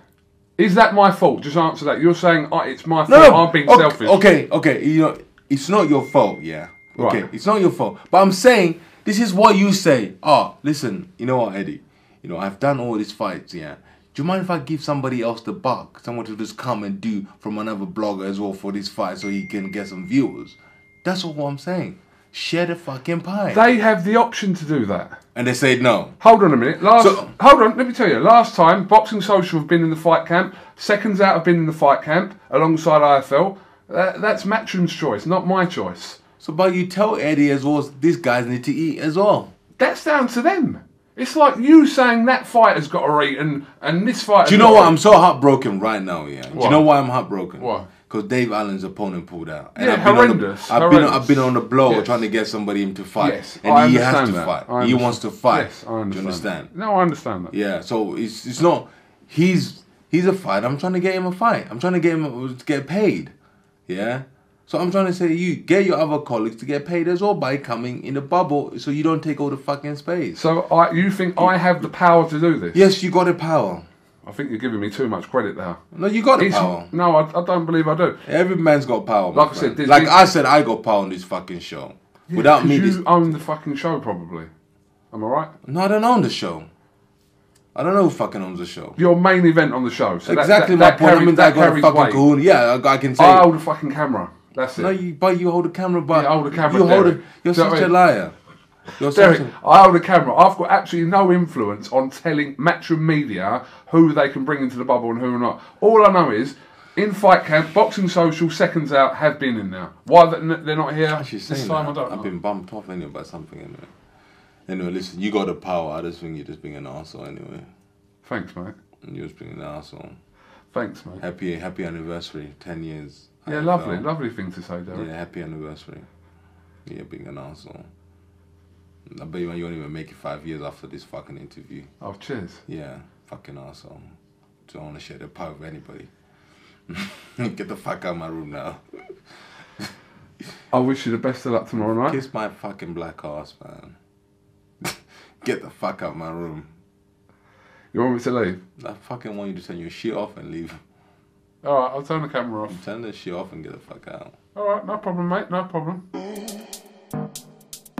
Is 0.58 0.76
that 0.76 0.94
my 0.94 1.12
fault? 1.12 1.42
Just 1.42 1.58
answer 1.58 1.86
that. 1.86 2.00
You're 2.00 2.14
saying 2.14 2.48
oh, 2.52 2.60
it's 2.60 2.86
my 2.86 3.06
fault. 3.06 3.10
No, 3.10 3.30
no. 3.30 3.36
I'm 3.46 3.52
being 3.52 3.68
okay, 3.70 3.80
selfish. 3.82 4.08
Okay, 4.10 4.50
okay. 4.52 4.86
You 4.86 5.02
know, 5.02 5.18
it's 5.50 5.68
not 5.70 5.90
your 5.90 6.06
fault. 6.06 6.42
Yeah. 6.42 6.68
Okay, 6.98 7.24
Right. 7.24 7.34
it's 7.34 7.46
not 7.48 7.60
your 7.60 7.72
fault. 7.72 7.98
But 8.12 8.22
I'm 8.22 8.32
saying 8.32 8.80
this 9.04 9.20
is 9.20 9.34
what 9.34 9.56
you 9.58 9.74
say. 9.74 10.14
Oh, 10.22 10.56
listen. 10.62 11.12
You 11.18 11.26
know 11.26 11.38
what, 11.38 11.56
Eddie? 11.56 11.82
You 12.22 12.30
know, 12.30 12.38
I've 12.38 12.60
done 12.60 12.80
all 12.80 12.96
these 12.98 13.12
fights. 13.12 13.54
Yeah. 13.54 13.76
Do 14.14 14.22
you 14.22 14.28
mind 14.28 14.44
if 14.44 14.52
I 14.52 14.60
give 14.60 14.84
somebody 14.84 15.24
else 15.24 15.42
the 15.42 15.54
buck? 15.54 16.00
Someone 16.04 16.26
to 16.28 16.38
just 16.38 16.56
come 16.56 16.84
and 16.84 17.02
do 17.02 17.26
from 17.40 17.58
another 17.58 17.86
blogger 17.88 18.30
as 18.30 18.40
well 18.40 18.54
for 18.54 18.72
this 18.72 18.88
fight, 18.88 19.18
so 19.18 19.28
he 19.30 19.48
can 19.48 19.72
get 19.72 19.88
some 19.88 20.06
viewers. 20.08 20.56
That's 21.04 21.24
all 21.26 21.48
I'm 21.48 21.58
saying. 21.58 21.98
Share 22.36 22.65
the 22.65 22.76
fucking 22.76 23.22
pie. 23.22 23.54
They 23.54 23.78
have 23.78 24.04
the 24.06 24.15
option 24.15 24.56
to 24.56 24.65
do 24.65 24.86
that. 24.88 25.22
and 25.36 25.46
they 25.48 25.54
said 25.54 25.82
no. 25.84 26.13
Hold 26.22 26.43
on 26.43 26.52
a 26.54 26.58
minute. 26.58 26.82
Last, 26.82 27.04
So- 27.06 27.30
hold 27.39 27.62
on. 27.62 27.78
Let 27.78 27.88
me 27.88 27.93
tell 27.93 28.10
you. 28.10 28.19
Last 28.19 28.56
time, 28.56 28.86
Boxing 28.86 29.22
Social 29.22 29.60
have 29.60 29.67
been 29.67 29.84
in 29.84 29.91
the 29.91 29.96
fight 29.96 30.26
camp. 30.26 30.56
Seconds 30.76 31.22
out 31.22 31.36
have 31.36 31.43
been 31.43 31.58
in 31.58 31.65
the 31.67 31.74
fight 31.74 32.02
camp 32.02 32.34
alongside 32.50 33.02
IFL. 33.04 33.58
Uh, 33.93 34.17
that's 34.17 34.46
Matchroom's 34.46 34.91
choice, 34.93 35.26
not 35.28 35.46
my 35.46 35.65
choice. 35.65 36.19
So, 36.39 36.52
but 36.54 36.74
you 36.74 36.88
tell 36.88 37.15
Eddie 37.17 37.52
as 37.52 37.63
well. 37.63 37.82
These 38.02 38.17
guys 38.17 38.48
need 38.48 38.63
to 38.63 38.74
eat 38.74 38.98
as 39.00 39.15
well. 39.15 39.54
That's 39.78 40.04
down 40.04 40.28
to 40.30 40.41
them. 40.41 40.84
It's 41.15 41.36
like 41.36 41.58
you 41.58 41.86
saying 41.86 42.26
that 42.26 42.48
fighter's 42.48 42.88
got 42.88 43.06
to 43.06 43.22
eat 43.22 43.38
and, 43.38 43.67
and 43.82 44.08
this 44.08 44.24
fighter. 44.24 44.50
Do 44.50 44.56
you 44.56 44.60
know 44.60 44.74
what? 44.74 44.88
I'm 44.88 44.98
so 44.98 45.12
heartbroken 45.13 45.80
right 45.80 46.02
now. 46.02 46.26
Yeah. 46.26 46.41
Do 46.50 46.60
you 46.63 46.69
know 46.72 46.82
why 46.82 46.98
I'm 46.98 47.10
heartbroken? 47.10 47.62
Why? 47.62 47.86
Because 48.13 48.30
Dave 48.30 48.52
Allen's 48.52 48.84
opponent 48.84 49.26
pulled 49.26 49.49
out. 49.49 49.71
Yeah, 49.76 49.93
I've 49.93 50.04
been 50.04 50.08
on 50.08 50.13
the- 50.13 50.13
horrendous, 50.13 50.69
I've 50.69 50.91
been. 50.91 51.04
I've 51.04 51.28
been 51.28 51.39
on 51.39 51.54
the 51.56 51.62
blow 51.62 51.93
Yes. 51.93 52.06
trying 52.06 52.21
to 52.21 52.28
get 52.28 52.45
somebody 52.45 52.84
him 52.84 52.93
to 52.93 53.04
fight, 53.04 53.34
Yes, 53.34 53.58
and 53.63 53.73
I 53.73 53.88
he 53.88 53.95
has 53.95 54.30
to 54.30 54.36
that. 54.36 54.45
fight. 54.67 54.86
He 54.86 54.93
wants 54.93 55.17
to 55.19 55.32
fight. 55.32 55.62
Yes, 55.63 55.84
I 55.89 55.93
understand. 55.93 56.12
Do 56.12 56.19
you 56.19 56.26
understand? 56.28 56.69
No, 56.76 56.93
I 56.93 57.02
understand 57.02 57.45
that. 57.47 57.54
Yeah. 57.56 57.82
So 57.82 58.15
it's 58.15 58.45
it's 58.45 58.62
not. 58.62 58.88
He's 59.26 59.82
he's 60.10 60.28
a 60.28 60.34
fight. 60.34 60.63
I'm 60.63 60.78
trying 60.78 60.93
to 60.93 60.99
get 60.99 61.15
him 61.15 61.26
a 61.26 61.32
fight. 61.32 61.65
I'm 61.71 61.80
trying 61.80 61.93
to 61.93 61.99
get 61.99 62.12
him 62.13 62.56
to 62.56 62.65
get 62.65 62.86
paid. 62.86 63.32
Yeah. 63.88 64.21
So 64.67 64.78
I'm 64.78 64.91
trying 64.91 65.08
to 65.08 65.13
say 65.13 65.28
to 65.30 65.34
you 65.34 65.56
get 65.56 65.84
your 65.84 65.97
other 65.97 66.19
colleagues 66.19 66.58
to 66.58 66.65
get 66.67 66.86
paid 66.86 67.08
as 67.08 67.19
well 67.19 67.34
by 67.34 67.58
coming 67.58 68.04
in 68.04 68.13
the 68.13 68.21
bubble, 68.21 68.78
so 68.78 68.91
you 68.91 69.02
don't 69.02 69.23
take 69.23 69.41
all 69.41 69.49
the 69.49 69.58
fucking 69.58 69.95
space. 69.95 70.39
So 70.39 70.62
I, 70.71 70.91
you 70.91 71.10
think 71.10 71.41
I 71.41 71.58
have 71.58 71.82
the 71.82 71.89
power 71.89 72.30
to 72.30 72.39
do 72.39 72.60
this? 72.60 72.76
yes, 72.76 73.02
you 73.02 73.10
got 73.10 73.23
the 73.23 73.34
power. 73.34 73.82
I 74.26 74.32
think 74.32 74.50
you're 74.50 74.60
giving 74.60 74.80
me 74.80 74.90
too 74.90 75.08
much 75.10 75.30
credit 75.30 75.56
there. 75.58 75.78
No, 75.92 76.08
you 76.08 76.24
got 76.24 76.40
the 76.40 76.50
power. 76.50 76.88
no, 76.92 77.16
I, 77.18 77.42
I 77.42 77.46
don't 77.46 77.66
believe 77.66 77.88
I 77.88 77.96
do. 77.96 78.18
Every 78.28 78.56
man's 78.56 78.86
got 78.86 79.06
power. 79.06 79.34
Like 79.34 79.52
I 79.52 79.54
said, 79.54 79.76
there's 79.78 79.90
like 79.90 80.04
been- 80.04 80.14
I 80.14 80.26
said, 80.26 80.46
I 80.46 80.62
got 80.62 80.82
power 80.84 81.02
on 81.04 81.10
this 81.10 81.24
fucking 81.24 81.60
show. 81.60 81.94
Without 82.30 82.66
me, 82.66 82.76
you 82.76 82.82
this, 82.82 83.04
own 83.06 83.32
the 83.32 83.40
fucking 83.40 83.76
show, 83.76 84.00
probably. 84.00 84.46
Am 85.12 85.24
I 85.24 85.28
right? 85.28 85.50
no, 85.68 85.82
I 85.82 85.88
don't 85.90 86.04
own 86.04 86.22
the 86.22 86.30
show. 86.30 86.64
I 87.76 87.82
don't 87.84 87.96
know 87.96 88.04
who 88.04 88.10
fucking 88.12 88.42
owns 88.42 88.60
the 88.60 88.66
show. 88.68 88.94
Your 88.98 89.16
main 89.20 89.46
event 89.46 89.74
on 89.74 89.84
the 89.84 89.90
show. 89.92 90.20
So 90.20 90.34
exactly 90.34 90.76
that, 90.76 90.80
my 90.80 90.90
that 90.92 91.00
point. 91.00 91.22
I 91.22 91.26
mean, 91.26 91.36
that 91.36 91.54
I 91.54 91.56
got 91.56 91.78
a 91.78 91.82
fucking 91.82 92.12
kahuna. 92.12 92.42
Yeah, 92.42 92.80
I, 92.84 92.94
I 92.94 92.98
can 92.98 93.16
say. 93.16 93.24
I 93.24 93.42
hold 93.42 93.56
a 93.56 93.60
fucking 93.60 93.92
camera. 93.92 94.32
That's 94.56 94.78
it. 94.78 94.84
no, 94.84 94.90
you, 94.90 95.16
but 95.16 95.40
you 95.40 95.50
hold 95.50 95.66
the 95.66 95.70
camera. 95.70 96.02
But 96.02 96.24
Yeah, 96.24 96.30
I 96.30 96.34
hold 96.34 96.46
the 96.52 96.56
camera, 96.56 96.80
You 96.82 96.88
hold 96.88 97.08
it. 97.08 97.22
You're 97.44 97.54
Do 97.54 97.62
you 97.62 97.68
know 97.68 97.72
such 97.72 97.74
a 97.74 97.76
I 97.78 97.82
mean? 97.82 97.92
liar. 97.92 98.32
You're 99.00 99.12
Derek. 99.12 99.41
I 99.65 99.84
hold 99.84 99.96
a 99.96 100.00
camera. 100.00 100.36
I've 100.36 100.58
got 100.58 100.69
absolutely 100.72 101.10
no 101.12 101.32
influence 101.32 101.91
on 101.91 102.10
telling 102.10 102.56
Matchroom 102.58 103.00
Media 103.02 103.65
who 103.91 104.13
they 104.13 104.30
can 104.30 104.43
bring 104.46 104.62
into 104.63 104.78
the 104.78 104.86
bubble 104.86 105.12
and 105.12 105.19
who 105.19 105.36
are 105.36 105.39
not. 105.39 105.62
All 105.82 106.06
I 106.06 106.12
know 106.12 106.32
is, 106.32 106.56
in 106.98 107.13
fight 107.13 107.46
camp, 107.46 107.74
Boxing 107.74 108.08
Social, 108.10 108.50
seconds 108.50 108.91
out, 108.91 109.15
have 109.15 109.39
been 109.39 109.58
in 109.58 109.69
now. 109.72 109.93
Why 110.06 110.26
they- 110.26 110.39
they're 110.39 110.76
not 110.76 110.93
here 110.93 111.17
this 111.24 111.48
time, 111.67 111.67
that. 111.67 111.91
I 111.91 111.93
don't 111.93 112.10
know. 112.12 112.17
I've 112.17 112.24
been 112.24 112.39
bumped 112.39 112.74
off 112.74 112.89
anyway 112.89 113.12
by 113.12 113.24
something 113.24 113.58
anyway. 113.60 113.88
Anyway, 114.67 114.91
listen, 114.91 115.19
you 115.19 115.32
got 115.32 115.48
the 115.48 115.56
power. 115.56 115.93
I 115.93 116.02
just 116.02 116.19
think 116.19 116.36
you're 116.38 116.46
just 116.46 116.62
being 116.62 116.76
an 116.76 116.88
asshole 116.88 117.26
anyway. 117.26 117.65
Thanks, 118.26 118.56
mate. 118.56 118.76
You're 119.12 119.26
just 119.28 119.38
being 119.39 119.52
an 119.54 119.62
asshole. 119.62 120.10
Thanks, 120.74 121.06
mate. 121.06 121.22
Happy 121.22 121.56
happy 121.56 121.84
anniversary, 121.84 122.54
ten 122.60 122.84
years. 122.84 123.28
Yeah, 123.48 123.60
lovely, 123.60 123.98
lovely 124.00 124.30
thing 124.30 124.52
to 124.54 124.62
say, 124.62 124.80
Derek. 124.82 125.08
Yeah, 125.08 125.15
happy 125.17 125.41
anniversary. 125.41 126.00
Yeah, 126.86 127.04
being 127.04 127.28
an 127.28 127.38
asshole. 127.38 127.86
I 129.21 129.26
bet 129.26 129.41
you 129.41 129.52
you 129.52 129.63
won't 129.63 129.78
even 129.78 129.91
make 129.91 130.10
it 130.10 130.15
five 130.15 130.45
years 130.47 130.62
after 130.62 130.88
this 130.88 131.04
fucking 131.04 131.38
interview. 131.38 131.84
Oh, 132.02 132.13
cheers. 132.13 132.52
Yeah, 132.67 132.97
fucking 133.28 133.58
awesome. 133.58 134.17
Don't 134.71 134.84
want 134.84 134.95
to 134.95 135.02
share 135.02 135.17
the 135.17 135.28
pie 135.28 135.49
with 135.49 135.63
anybody. 135.67 136.08
Get 137.38 137.67
the 137.67 137.76
fuck 137.76 138.06
out 138.06 138.12
of 138.12 138.17
my 138.17 138.28
room 138.28 138.52
now. 138.52 138.80
I 140.73 140.80
wish 140.80 141.06
you 141.06 141.12
the 141.12 141.17
best 141.17 141.45
of 141.45 141.54
luck 141.54 141.69
tomorrow 141.69 141.93
night. 141.93 142.13
Kiss 142.13 142.34
my 142.34 142.49
fucking 142.49 142.93
black 142.93 143.23
ass, 143.23 143.54
man. 143.63 143.95
Get 145.43 145.62
the 145.62 145.69
fuck 145.69 146.02
out 146.02 146.12
of 146.12 146.17
my 146.17 146.32
room. 146.32 146.67
You 147.93 148.02
want 148.02 148.15
me 148.15 148.19
to 148.21 148.32
leave? 148.32 148.63
I 148.84 148.93
fucking 148.93 149.38
want 149.38 149.52
you 149.52 149.62
to 149.62 149.67
turn 149.67 149.78
your 149.78 149.89
shit 149.91 150.15
off 150.15 150.36
and 150.38 150.52
leave. 150.52 150.73
All 151.63 151.80
right, 151.80 151.91
I'll 151.91 152.04
turn 152.04 152.23
the 152.23 152.28
camera 152.28 152.63
off. 152.63 152.84
Turn 152.84 153.02
the 153.04 153.13
shit 153.13 153.34
off 153.34 153.54
and 153.54 153.63
get 153.63 153.73
the 153.73 153.80
fuck 153.80 154.08
out. 154.08 154.34
All 154.56 154.67
right, 154.67 154.86
no 154.86 154.97
problem, 154.97 155.30
mate. 155.30 155.49
No 155.49 155.63
problem. 155.65 156.10